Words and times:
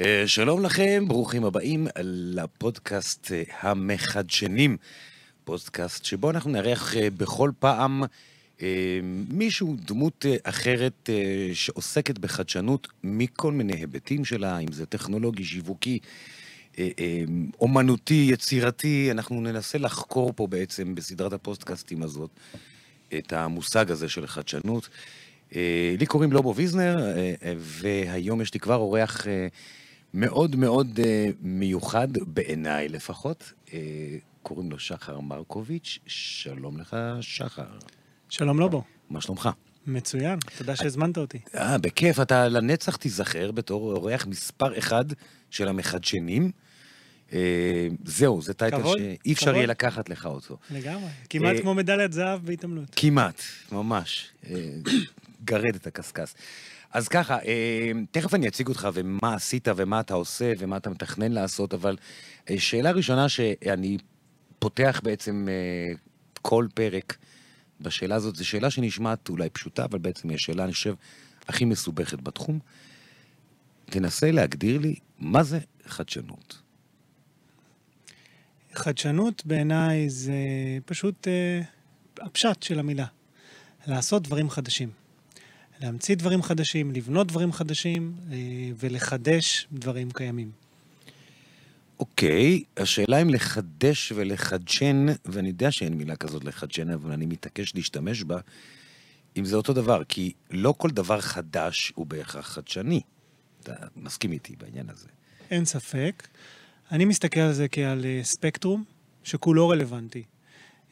אה, 0.00 0.22
שלום 0.26 0.62
לכם, 0.62 1.04
ברוכים 1.08 1.44
הבאים 1.44 1.86
לפודקאסט 2.34 3.32
אה, 3.32 3.42
המחדשנים. 3.60 4.76
פודקאסט 5.44 6.04
שבו 6.04 6.30
אנחנו 6.30 6.50
נארח 6.50 6.96
אה, 6.96 7.08
בכל 7.10 7.50
פעם 7.58 8.02
מישהו, 9.30 9.76
דמות 9.86 10.26
אחרת 10.42 11.10
שעוסקת 11.52 12.18
בחדשנות 12.18 12.88
מכל 13.04 13.52
מיני 13.52 13.72
היבטים 13.72 14.24
שלה, 14.24 14.58
אם 14.58 14.72
זה 14.72 14.86
טכנולוגי, 14.86 15.44
שיווקי, 15.44 15.98
אומנותי, 17.60 18.28
יצירתי. 18.32 19.08
אנחנו 19.10 19.40
ננסה 19.40 19.78
לחקור 19.78 20.32
פה 20.36 20.46
בעצם 20.46 20.94
בסדרת 20.94 21.32
הפודקאסטים 21.32 22.02
הזאת 22.02 22.30
את 23.18 23.32
המושג 23.32 23.90
הזה 23.90 24.08
של 24.08 24.26
חדשנות. 24.26 24.88
לי 25.98 26.06
קוראים 26.06 26.32
לובו 26.32 26.54
ויזנר, 26.54 26.96
והיום 27.56 28.40
יש 28.40 28.54
לי 28.54 28.60
כבר 28.60 28.76
אורח 28.76 29.26
מאוד 30.14 30.56
מאוד 30.56 30.98
uh, 30.98 31.02
מיוחד, 31.40 32.08
בעיניי 32.26 32.88
לפחות. 32.88 33.52
Uh, 33.66 33.70
קוראים 34.42 34.70
לו 34.70 34.78
שחר 34.78 35.20
מרקוביץ', 35.20 35.98
שלום 36.06 36.80
לך, 36.80 36.96
שחר. 37.20 37.78
שלום 38.28 38.60
לובו. 38.60 38.82
מה 39.10 39.20
שלומך? 39.20 39.48
מצוין, 39.86 40.38
תודה 40.58 40.76
שהזמנת 40.76 41.18
אותי. 41.18 41.38
אה, 41.54 41.78
בכיף, 41.78 42.20
אתה 42.20 42.48
לנצח 42.48 42.96
תיזכר 42.96 43.50
בתור 43.52 43.92
אורח 43.92 44.26
מספר 44.26 44.78
אחד 44.78 45.04
של 45.50 45.68
המחדשנים. 45.68 46.50
Uh, 47.28 47.32
זהו, 48.04 48.42
זה 48.42 48.54
טייטל 48.54 48.82
שאי 48.86 49.32
אפשר 49.32 49.54
יהיה 49.54 49.66
לקחת 49.66 50.08
לך 50.08 50.26
אותו. 50.26 50.56
לגמרי, 50.70 51.08
כמעט 51.30 51.56
uh, 51.56 51.60
כמו 51.60 51.74
מדליית 51.74 52.12
זהב 52.12 52.46
בהתעמלות. 52.46 52.88
כמעט, 52.96 53.42
ממש. 53.72 54.30
Uh, 54.42 54.48
גרד 55.44 55.74
את 55.74 55.86
הקשקש. 55.86 56.34
אז 56.92 57.08
ככה, 57.08 57.38
אה, 57.38 57.92
תכף 58.10 58.34
אני 58.34 58.48
אציג 58.48 58.68
אותך 58.68 58.88
ומה 58.94 59.34
עשית 59.34 59.68
ומה 59.76 60.00
אתה 60.00 60.14
עושה 60.14 60.52
ומה 60.58 60.76
אתה 60.76 60.90
מתכנן 60.90 61.32
לעשות, 61.32 61.74
אבל 61.74 61.96
אה, 62.50 62.60
שאלה 62.60 62.90
ראשונה 62.90 63.28
שאני 63.28 63.98
פותח 64.58 65.00
בעצם 65.04 65.48
אה, 65.50 65.94
כל 66.42 66.66
פרק 66.74 67.16
בשאלה 67.80 68.14
הזאת, 68.14 68.36
זו 68.36 68.46
שאלה 68.48 68.70
שנשמעת 68.70 69.28
אולי 69.28 69.50
פשוטה, 69.50 69.84
אבל 69.84 69.98
בעצם 69.98 70.28
היא 70.28 70.34
השאלה, 70.36 70.64
אני 70.64 70.72
חושב, 70.72 70.94
הכי 71.48 71.64
מסובכת 71.64 72.20
בתחום. 72.20 72.58
תנסה 73.84 74.30
להגדיר 74.30 74.78
לי 74.78 74.94
מה 75.18 75.42
זה 75.42 75.58
חדשנות. 75.86 76.62
חדשנות 78.74 79.46
בעיניי 79.46 80.10
זה 80.10 80.34
פשוט 80.84 81.28
אה, 81.28 81.60
הפשט 82.20 82.62
של 82.62 82.78
המילה. 82.78 83.06
לעשות 83.86 84.22
דברים 84.22 84.50
חדשים. 84.50 84.99
להמציא 85.80 86.14
דברים 86.14 86.42
חדשים, 86.42 86.90
לבנות 86.90 87.26
דברים 87.26 87.52
חדשים 87.52 88.16
אה, 88.32 88.36
ולחדש 88.78 89.66
דברים 89.72 90.10
קיימים. 90.10 90.50
אוקיי, 92.00 92.62
okay, 92.62 92.82
השאלה 92.82 93.22
אם 93.22 93.30
לחדש 93.30 94.12
ולחדשן, 94.12 95.06
ואני 95.24 95.48
יודע 95.48 95.70
שאין 95.70 95.94
מילה 95.94 96.16
כזאת 96.16 96.44
לחדשן, 96.44 96.90
אבל 96.90 97.12
אני 97.12 97.26
מתעקש 97.26 97.74
להשתמש 97.74 98.22
בה, 98.22 98.38
אם 99.36 99.44
זה 99.44 99.56
אותו 99.56 99.72
דבר, 99.72 100.04
כי 100.04 100.32
לא 100.50 100.74
כל 100.78 100.90
דבר 100.90 101.20
חדש 101.20 101.92
הוא 101.94 102.06
בהכרח 102.06 102.48
חדשני. 102.48 103.00
אתה 103.62 103.72
מסכים 103.96 104.32
איתי 104.32 104.56
בעניין 104.56 104.90
הזה. 104.90 105.08
אין 105.50 105.64
ספק. 105.64 106.28
אני 106.92 107.04
מסתכל 107.04 107.40
על 107.40 107.52
זה 107.52 107.68
כעל 107.68 108.04
אה, 108.04 108.20
ספקטרום 108.22 108.84
שכולו 109.24 109.68
רלוונטי. 109.68 110.22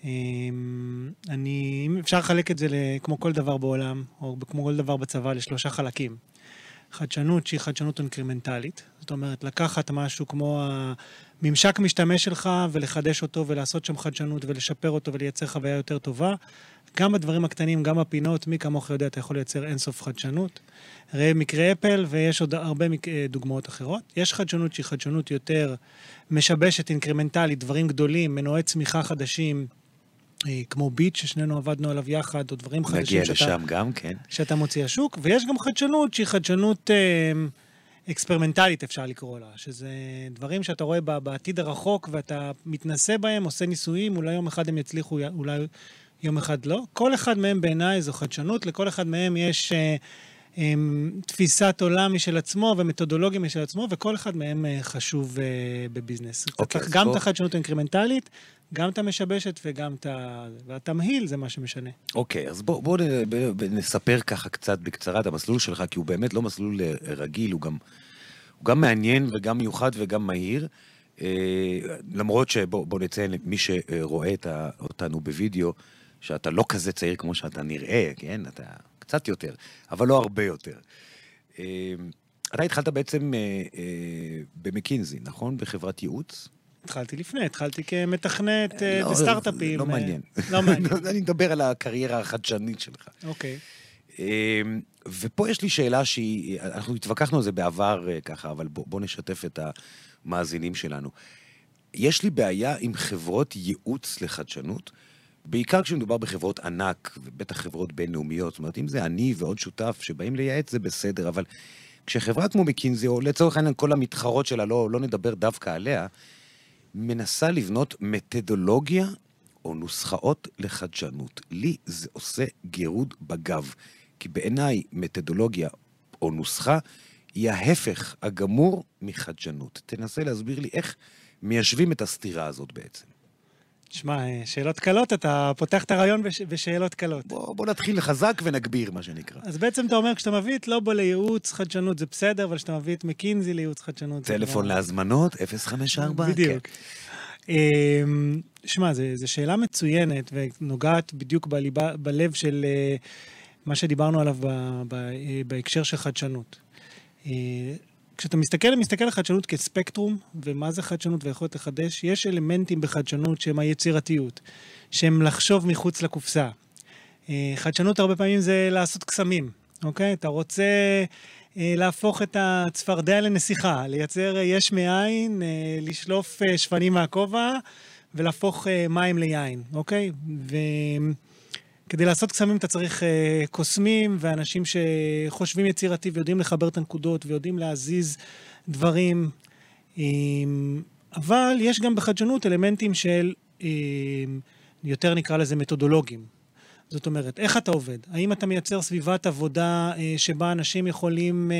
אמ, 0.04 1.10
אני, 1.28 1.84
אם 1.86 1.98
אפשר 1.98 2.18
לחלק 2.18 2.50
את 2.50 2.58
זה 2.58 2.68
כמו 3.02 3.20
כל 3.20 3.32
דבר 3.32 3.56
בעולם, 3.56 4.04
או 4.20 4.36
כמו 4.48 4.64
כל 4.64 4.76
דבר 4.76 4.96
בצבא, 4.96 5.32
לשלושה 5.32 5.70
חלקים. 5.70 6.16
חדשנות 6.92 7.46
שהיא 7.46 7.60
חדשנות 7.60 7.98
אינקרימנטלית, 7.98 8.82
זאת 9.00 9.10
אומרת, 9.10 9.44
לקחת 9.44 9.90
משהו 9.90 10.26
כמו 10.26 10.68
הממשק 11.42 11.78
משתמש 11.78 12.24
שלך 12.24 12.50
ולחדש 12.72 13.22
אותו 13.22 13.46
ולעשות 13.46 13.84
שם 13.84 13.98
חדשנות 13.98 14.44
ולשפר 14.44 14.90
אותו 14.90 15.12
ולייצר 15.12 15.46
חוויה 15.46 15.76
יותר 15.76 15.98
טובה. 15.98 16.34
גם 16.96 17.12
בדברים 17.12 17.44
הקטנים, 17.44 17.82
גם 17.82 17.96
בפינות, 17.96 18.46
מי 18.46 18.58
כמוך 18.58 18.90
יודע, 18.90 19.06
אתה 19.06 19.20
יכול 19.20 19.36
לייצר 19.36 19.64
אינסוף 19.64 20.02
חדשנות. 20.02 20.60
ראה 21.14 21.34
מקרה 21.34 21.72
אפל, 21.72 22.04
ויש 22.08 22.40
עוד 22.40 22.54
הרבה 22.54 22.86
דוגמאות 23.28 23.68
אחרות. 23.68 24.02
יש 24.16 24.34
חדשנות 24.34 24.74
שהיא 24.74 24.84
חדשנות 24.84 25.30
יותר 25.30 25.74
משבשת, 26.30 26.90
אינקרימנטלית, 26.90 27.58
דברים 27.58 27.88
גדולים, 27.88 28.34
מנועי 28.34 28.62
צמיחה 28.62 29.02
חדשים, 29.02 29.66
אה, 29.66 29.87
כמו 30.70 30.90
ביט, 30.90 31.16
ששנינו 31.16 31.56
עבדנו 31.56 31.90
עליו 31.90 32.10
יחד, 32.10 32.50
או 32.50 32.56
דברים 32.56 32.84
חדשים 32.84 33.24
שאתה... 33.24 33.32
נגיע 33.32 33.56
לשם 33.56 33.66
גם, 33.66 33.92
כן. 33.92 34.12
שאתה 34.28 34.54
מוציא 34.54 34.84
השוק, 34.84 35.18
ויש 35.22 35.44
גם 35.48 35.58
חדשנות 35.58 36.14
שהיא 36.14 36.26
חדשנות 36.26 36.90
אה, 36.90 37.32
אקספרימנטלית, 38.10 38.84
אפשר 38.84 39.06
לקרוא 39.06 39.38
לה, 39.38 39.46
שזה 39.56 39.88
דברים 40.30 40.62
שאתה 40.62 40.84
רואה 40.84 41.00
בעתיד 41.00 41.60
הרחוק, 41.60 42.08
ואתה 42.12 42.52
מתנסה 42.66 43.18
בהם, 43.18 43.44
עושה 43.44 43.66
ניסויים, 43.66 44.16
אולי 44.16 44.32
יום 44.32 44.46
אחד 44.46 44.68
הם 44.68 44.78
יצליחו, 44.78 45.18
אולי 45.38 45.66
יום 46.22 46.38
אחד 46.38 46.66
לא. 46.66 46.82
כל 46.92 47.14
אחד 47.14 47.38
מהם 47.38 47.60
בעיניי 47.60 48.02
זו 48.02 48.12
חדשנות, 48.12 48.66
לכל 48.66 48.88
אחד 48.88 49.06
מהם 49.06 49.36
יש... 49.36 49.72
אה, 49.72 49.96
תפיסת 51.26 51.80
עולם 51.80 52.14
משל 52.14 52.36
עצמו 52.36 52.74
ומתודולוגיה 52.78 53.40
משל 53.40 53.60
עצמו, 53.60 53.86
וכל 53.90 54.14
אחד 54.14 54.36
מהם 54.36 54.66
אה, 54.66 54.78
חשוב 54.82 55.36
uh, 55.36 55.40
בביזנס. 55.92 56.44
Okay, 56.48 56.52
אוקיי, 56.58 56.80
גם 56.90 57.04
בוא... 57.04 57.12
את 57.12 57.16
החדשנות 57.16 57.54
האינקרימנטלית, 57.54 58.30
גם 58.74 58.88
את 58.88 58.98
המשבשת 58.98 59.60
וגם 59.64 59.94
את 59.94 60.06
ה... 60.06 60.46
והתמהיל 60.66 61.26
זה 61.26 61.36
מה 61.36 61.48
שמשנה. 61.48 61.90
אוקיי, 62.14 62.46
okay, 62.46 62.50
אז 62.50 62.62
בואו 62.62 62.82
בוא, 62.82 62.98
בוא, 63.56 63.66
נספר 63.70 64.20
ככה 64.20 64.48
קצת 64.48 64.78
בקצרה 64.78 65.20
את 65.20 65.26
המסלול 65.26 65.58
שלך, 65.58 65.84
כי 65.90 65.98
הוא 65.98 66.06
באמת 66.06 66.34
לא 66.34 66.42
מסלול 66.42 66.80
אה, 66.80 66.94
רגיל, 67.02 67.52
הוא 67.52 67.60
גם, 67.60 67.76
הוא 68.58 68.64
גם 68.64 68.80
מעניין 68.80 69.28
וגם 69.32 69.58
מיוחד 69.58 69.90
וגם 69.94 70.26
מהיר. 70.26 70.68
אה, 71.20 71.78
למרות 72.14 72.48
שבואו 72.48 72.98
נציין 72.98 73.30
למי 73.30 73.58
שרואה 73.58 74.34
אותנו 74.80 75.20
בווידאו, 75.20 75.72
שאתה 76.20 76.50
לא 76.50 76.64
כזה 76.68 76.92
צעיר 76.92 77.16
כמו 77.16 77.34
שאתה 77.34 77.62
נראה, 77.62 78.12
כן? 78.16 78.40
אתה 78.46 78.62
קצת 79.08 79.28
יותר, 79.28 79.54
אבל 79.90 80.06
לא 80.06 80.16
הרבה 80.16 80.44
יותר. 80.44 80.78
אה, 81.58 81.94
אתה 82.54 82.62
התחלת 82.62 82.88
בעצם 82.88 83.34
אה, 83.34 83.38
אה, 83.76 84.40
במקינזי, 84.56 85.18
נכון? 85.22 85.56
בחברת 85.56 86.02
ייעוץ? 86.02 86.48
התחלתי 86.84 87.16
לפני, 87.16 87.44
התחלתי 87.44 87.84
כמתכנת 87.84 88.82
לא, 88.82 89.10
בסטארט-אפים. 89.10 89.78
לא 89.78 89.86
מעניין. 89.86 90.20
לא 90.50 90.62
מעניין. 90.66 91.06
אני 91.06 91.20
מדבר 91.20 91.52
על 91.52 91.60
הקריירה 91.60 92.18
החדשנית 92.18 92.80
שלך. 92.80 93.08
אוקיי. 93.24 93.58
ופה 95.06 95.50
יש 95.50 95.62
לי 95.62 95.68
שאלה 95.68 96.04
שהיא, 96.04 96.60
אנחנו 96.60 96.94
התווכחנו 96.94 97.36
על 97.36 97.42
זה 97.42 97.52
בעבר 97.52 98.20
ככה, 98.24 98.50
אבל 98.50 98.68
בוא, 98.68 98.84
בוא 98.86 99.00
נשתף 99.00 99.44
את 99.44 99.58
המאזינים 100.24 100.74
שלנו. 100.74 101.10
יש 101.94 102.22
לי 102.22 102.30
בעיה 102.30 102.76
עם 102.80 102.94
חברות 102.94 103.56
ייעוץ 103.56 104.20
לחדשנות, 104.20 104.90
בעיקר 105.50 105.82
כשמדובר 105.82 106.18
בחברות 106.18 106.58
ענק, 106.60 107.18
ובטח 107.24 107.56
חברות 107.56 107.92
בינלאומיות, 107.92 108.52
זאת 108.52 108.58
אומרת, 108.58 108.78
אם 108.78 108.88
זה 108.88 109.04
אני 109.04 109.34
ועוד 109.36 109.58
שותף 109.58 109.98
שבאים 110.00 110.36
לייעץ 110.36 110.70
זה 110.70 110.78
בסדר, 110.78 111.28
אבל 111.28 111.44
כשחברה 112.06 112.48
כמו 112.48 112.64
מקינזי, 112.64 113.06
או 113.06 113.20
לצורך 113.20 113.56
העניין 113.56 113.74
כל 113.76 113.92
המתחרות 113.92 114.46
שלה, 114.46 114.64
לא, 114.64 114.90
לא 114.90 115.00
נדבר 115.00 115.34
דווקא 115.34 115.70
עליה, 115.70 116.06
מנסה 116.94 117.50
לבנות 117.50 117.94
מתודולוגיה 118.00 119.06
או 119.64 119.74
נוסחאות 119.74 120.48
לחדשנות. 120.58 121.40
לי 121.50 121.76
זה 121.86 122.08
עושה 122.12 122.44
גירוד 122.66 123.14
בגב, 123.20 123.74
כי 124.20 124.28
בעיניי 124.28 124.82
מתודולוגיה 124.92 125.68
או 126.22 126.30
נוסחה 126.30 126.78
היא 127.34 127.50
ההפך 127.50 128.14
הגמור 128.22 128.84
מחדשנות. 129.02 129.82
תנסה 129.86 130.24
להסביר 130.24 130.60
לי 130.60 130.68
איך 130.72 130.96
מיישבים 131.42 131.92
את 131.92 132.02
הסתירה 132.02 132.46
הזאת 132.46 132.72
בעצם. 132.72 133.06
שמע, 133.90 134.18
שאלות 134.44 134.80
קלות, 134.80 135.12
אתה 135.12 135.52
פותח 135.56 135.84
את 135.84 135.90
הרעיון 135.90 136.22
בש... 136.22 136.42
בשאלות 136.42 136.94
קלות. 136.94 137.26
בוא, 137.26 137.56
בוא 137.56 137.66
נתחיל 137.66 138.00
חזק 138.00 138.40
ונגביר, 138.44 138.90
מה 138.90 139.02
שנקרא. 139.02 139.40
אז 139.44 139.58
בעצם 139.58 139.86
אתה 139.86 139.96
אומר, 139.96 140.14
כשאתה 140.14 140.30
מביא 140.30 140.56
את 140.56 140.68
לובו 140.68 140.92
לייעוץ 140.92 141.52
חדשנות 141.52 141.98
זה 141.98 142.06
בסדר, 142.10 142.44
אבל 142.44 142.56
כשאתה 142.56 142.76
מביא 142.76 142.96
את 142.96 143.04
מקינזי 143.04 143.54
לייעוץ 143.54 143.80
חדשנות... 143.80 144.24
טלפון 144.24 144.64
זה 144.64 144.74
להזמנות, 144.74 145.34
054. 145.34 146.28
בדיוק. 146.28 146.66
כן. 146.66 146.72
אמ, 147.48 148.40
שמע, 148.64 148.92
זו 149.14 149.28
שאלה 149.28 149.56
מצוינת 149.56 150.32
ונוגעת 150.32 151.14
בדיוק 151.14 151.46
בליבה, 151.46 151.96
בלב 151.96 152.32
של 152.32 152.64
אה, 152.68 152.96
מה 153.66 153.74
שדיברנו 153.74 154.20
עליו 154.20 154.36
ב, 154.40 154.46
ב, 154.88 154.94
אה, 154.94 155.40
בהקשר 155.46 155.82
של 155.82 155.96
חדשנות. 155.96 156.58
אה, 158.18 158.20
כשאתה 158.20 158.36
מסתכל, 158.36 158.76
מסתכל 158.76 159.04
על 159.04 159.10
חדשנות 159.10 159.46
כספקטרום, 159.46 160.18
ומה 160.44 160.70
זה 160.70 160.82
חדשנות 160.82 161.24
ויכולת 161.24 161.54
לחדש, 161.54 162.04
יש 162.04 162.26
אלמנטים 162.26 162.80
בחדשנות 162.80 163.40
שהם 163.40 163.58
היצירתיות, 163.58 164.40
שהם 164.90 165.22
לחשוב 165.22 165.66
מחוץ 165.66 166.02
לקופסה. 166.02 166.48
אה, 167.28 167.52
חדשנות 167.56 167.98
הרבה 167.98 168.16
פעמים 168.16 168.40
זה 168.40 168.68
לעשות 168.70 169.04
קסמים, 169.04 169.50
אוקיי? 169.84 170.12
אתה 170.12 170.28
רוצה 170.28 170.62
אה, 171.56 171.74
להפוך 171.76 172.22
את 172.22 172.36
הצפרדע 172.40 173.20
לנסיכה, 173.20 173.86
לייצר 173.86 174.36
יש 174.38 174.72
מאין, 174.72 175.42
אה, 175.42 175.78
לשלוף 175.82 176.40
שפנים 176.56 176.92
מהכובע 176.92 177.52
ולהפוך 178.14 178.66
מים 178.90 179.18
ליין, 179.18 179.62
אוקיי? 179.74 180.10
ו... 180.50 180.56
כדי 181.88 182.04
לעשות 182.04 182.32
קסמים 182.32 182.56
אתה 182.56 182.68
צריך 182.68 183.02
uh, 183.02 183.46
קוסמים 183.50 184.16
ואנשים 184.20 184.62
שחושבים 184.64 185.66
יצירתי 185.66 186.10
ויודעים 186.10 186.40
לחבר 186.40 186.68
את 186.68 186.76
הנקודות 186.76 187.26
ויודעים 187.26 187.58
להזיז 187.58 188.16
דברים, 188.68 189.30
אבל 191.16 191.56
יש 191.60 191.80
גם 191.80 191.94
בחדשנות 191.94 192.46
אלמנטים 192.46 192.94
של, 192.94 193.32
יותר 194.84 195.14
נקרא 195.14 195.36
לזה 195.36 195.56
מתודולוגיים. 195.56 196.24
זאת 196.88 197.06
אומרת, 197.06 197.38
איך 197.38 197.56
אתה 197.56 197.70
עובד? 197.70 197.98
האם 198.12 198.32
אתה 198.32 198.46
מייצר 198.46 198.82
סביבת 198.82 199.26
עבודה 199.26 199.92
שבה 200.16 200.52
אנשים 200.52 200.86
יכולים, 200.86 201.52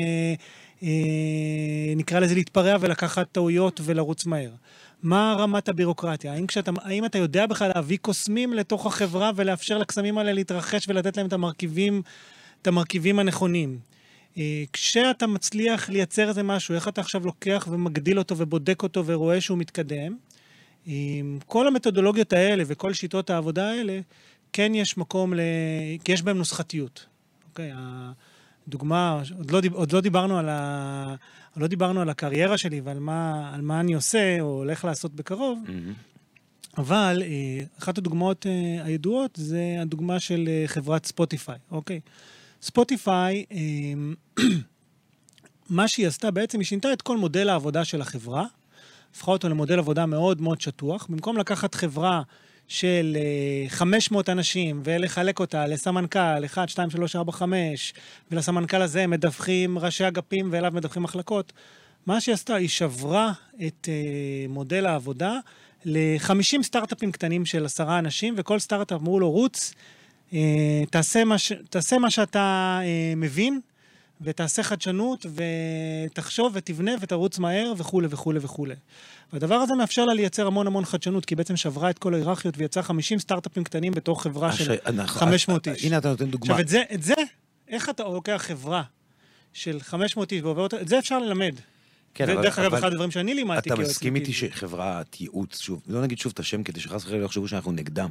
נקרא 1.95 2.19
לזה, 2.19 2.35
להתפרע 2.35 2.77
ולקחת 2.79 3.27
טעויות 3.31 3.81
ולרוץ 3.83 4.25
מהר? 4.25 4.51
מה 5.03 5.35
רמת 5.39 5.69
הבירוקרטיה? 5.69 6.33
האם, 6.33 6.47
כשאתה, 6.47 6.71
האם 6.81 7.05
אתה 7.05 7.17
יודע 7.17 7.45
בכלל 7.45 7.71
להביא 7.75 7.97
קוסמים 8.01 8.53
לתוך 8.53 8.85
החברה 8.85 9.31
ולאפשר 9.35 9.77
לקסמים 9.77 10.17
האלה 10.17 10.33
להתרחש 10.33 10.89
ולתת 10.89 11.17
להם 11.17 11.27
את 11.27 11.33
המרכיבים, 11.33 12.01
את 12.61 12.67
המרכיבים 12.67 13.19
הנכונים? 13.19 13.79
אה, 14.37 14.63
כשאתה 14.73 15.27
מצליח 15.27 15.89
לייצר 15.89 16.29
איזה 16.29 16.43
משהו, 16.43 16.75
איך 16.75 16.87
אתה 16.87 17.01
עכשיו 17.01 17.25
לוקח 17.25 17.67
ומגדיל 17.71 18.19
אותו 18.19 18.37
ובודק 18.37 18.83
אותו 18.83 19.05
ורואה 19.05 19.41
שהוא 19.41 19.57
מתקדם? 19.57 20.15
כל 21.45 21.67
המתודולוגיות 21.67 22.33
האלה 22.33 22.63
וכל 22.67 22.93
שיטות 22.93 23.29
העבודה 23.29 23.69
האלה, 23.69 23.99
כן 24.53 24.75
יש 24.75 24.97
מקום 24.97 25.33
ל... 25.33 25.39
כי 26.03 26.11
יש 26.11 26.21
בהם 26.21 26.37
נוסחתיות. 26.37 27.05
אוקיי? 27.49 27.71
הדוגמה, 28.67 29.21
עוד 29.37 29.51
לא, 29.51 29.61
עוד 29.73 29.91
לא 29.91 30.01
דיברנו 30.01 30.39
על 30.39 30.49
ה... 30.49 31.15
לא 31.59 31.67
דיברנו 31.67 32.01
על 32.01 32.09
הקריירה 32.09 32.57
שלי 32.57 32.81
ועל 32.81 32.99
מה, 32.99 33.51
מה 33.61 33.79
אני 33.79 33.93
עושה 33.93 34.41
או 34.41 34.45
הולך 34.45 34.85
לעשות 34.85 35.15
בקרוב, 35.15 35.59
mm-hmm. 35.65 36.77
אבל 36.77 37.23
אה, 37.25 37.65
אחת 37.79 37.97
הדוגמאות 37.97 38.45
אה, 38.45 38.85
הידועות 38.85 39.31
זה 39.35 39.77
הדוגמה 39.81 40.19
של 40.19 40.45
אה, 40.47 40.63
חברת 40.67 41.05
ספוטיפיי, 41.05 41.57
אוקיי? 41.71 41.99
ספוטיפיי, 42.61 43.45
מה 45.69 45.87
שהיא 45.87 46.07
עשתה 46.07 46.31
בעצם, 46.31 46.59
היא 46.59 46.65
שינתה 46.65 46.93
את 46.93 47.01
כל 47.01 47.17
מודל 47.17 47.49
העבודה 47.49 47.85
של 47.85 48.01
החברה, 48.01 48.45
הפכה 49.11 49.31
אותו 49.31 49.49
למודל 49.49 49.79
עבודה 49.79 50.05
מאוד 50.05 50.41
מאוד 50.41 50.61
שטוח. 50.61 51.07
במקום 51.09 51.37
לקחת 51.37 51.75
חברה 51.75 52.21
של 52.69 53.17
500 53.67 54.29
אנשים 54.29 54.81
ולחלק 54.83 55.39
אותה 55.39 55.67
לסמנכ"ל 55.67 56.45
1, 56.45 56.69
2, 56.69 56.89
3, 56.89 57.15
4, 57.15 57.31
5, 57.31 57.93
ולסמנכ"ל 58.31 58.81
הזה 58.81 59.07
מדווחים 59.07 59.79
ראשי 59.79 60.07
אגפים 60.07 60.49
ואליו 60.51 60.71
מדווחים 60.75 61.03
מחלקות. 61.03 61.53
מה 62.05 62.21
שהיא 62.21 62.33
עשתה, 62.33 62.55
היא 62.55 62.69
שברה 62.69 63.31
את 63.67 63.87
uh, 63.87 64.51
מודל 64.51 64.85
העבודה 64.85 65.33
ל-50 65.85 66.63
סטארט-אפים 66.63 67.11
קטנים 67.11 67.45
של 67.45 67.65
עשרה 67.65 67.99
אנשים, 67.99 68.33
וכל 68.37 68.59
סטארט-אפ 68.59 69.01
אמרו 69.01 69.19
לו, 69.19 69.31
רוץ, 69.31 69.73
uh, 70.31 70.33
תעשה, 70.89 71.23
מה 71.23 71.37
ש... 71.37 71.51
תעשה 71.69 71.97
מה 71.97 72.11
שאתה 72.11 72.79
מבין, 73.15 73.59
ותעשה 74.21 74.63
חדשנות, 74.63 75.25
ותחשוב 76.05 76.51
ותבנה 76.55 76.91
ותרוץ 77.01 77.39
מהר 77.39 77.73
וכולי 77.77 78.07
וכולי 78.09 78.39
וכולי. 78.41 78.75
והדבר 79.33 79.55
הזה 79.55 79.75
מאפשר 79.75 80.05
לה 80.05 80.13
לייצר 80.13 80.47
המון 80.47 80.67
המון 80.67 80.85
חדשנות, 80.85 81.25
כי 81.25 81.33
היא 81.33 81.37
בעצם 81.37 81.55
שברה 81.55 81.89
את 81.89 81.99
כל 81.99 82.13
ההיררכיות 82.13 82.57
ויצרה 82.57 82.83
50 82.83 83.19
סטארט-אפים 83.19 83.63
קטנים 83.63 83.93
בתוך 83.93 84.23
חברה 84.23 84.51
של 84.51 84.75
500 85.05 85.67
איש. 85.67 85.85
הנה 85.85 85.97
אתה 85.97 86.09
נותן 86.09 86.25
דוגמה. 86.31 86.53
עכשיו, 86.53 86.63
את 86.63 86.67
זה, 86.67 86.83
את 86.93 87.03
זה, 87.03 87.13
איך 87.67 87.89
אתה 87.89 88.03
לוקח 88.03 88.43
חברה 88.47 88.83
של 89.53 89.79
500 89.79 90.31
איש 90.31 90.41
ועובר 90.41 90.61
אותה, 90.61 90.81
את 90.81 90.87
זה 90.87 90.99
אפשר 90.99 91.19
ללמד. 91.19 91.55
כן, 92.13 92.29
אבל... 92.29 92.39
ודרך 92.39 92.59
אגב, 92.59 92.73
אחד 92.73 92.91
הדברים 92.91 93.11
שאני 93.11 93.33
לימדתי 93.33 93.73
אתה 93.73 93.81
מסכים 93.81 94.15
איתי 94.15 94.33
שחברת 94.33 95.21
ייעוץ, 95.21 95.61
שוב, 95.61 95.81
לא 95.87 96.01
נגיד 96.01 96.19
שוב 96.19 96.31
את 96.33 96.39
השם 96.39 96.63
כדי 96.63 96.79
שחס 96.79 97.05
וחלילה 97.05 97.25
יחשבו 97.25 97.47
שאנחנו 97.47 97.71
נגדם, 97.71 98.09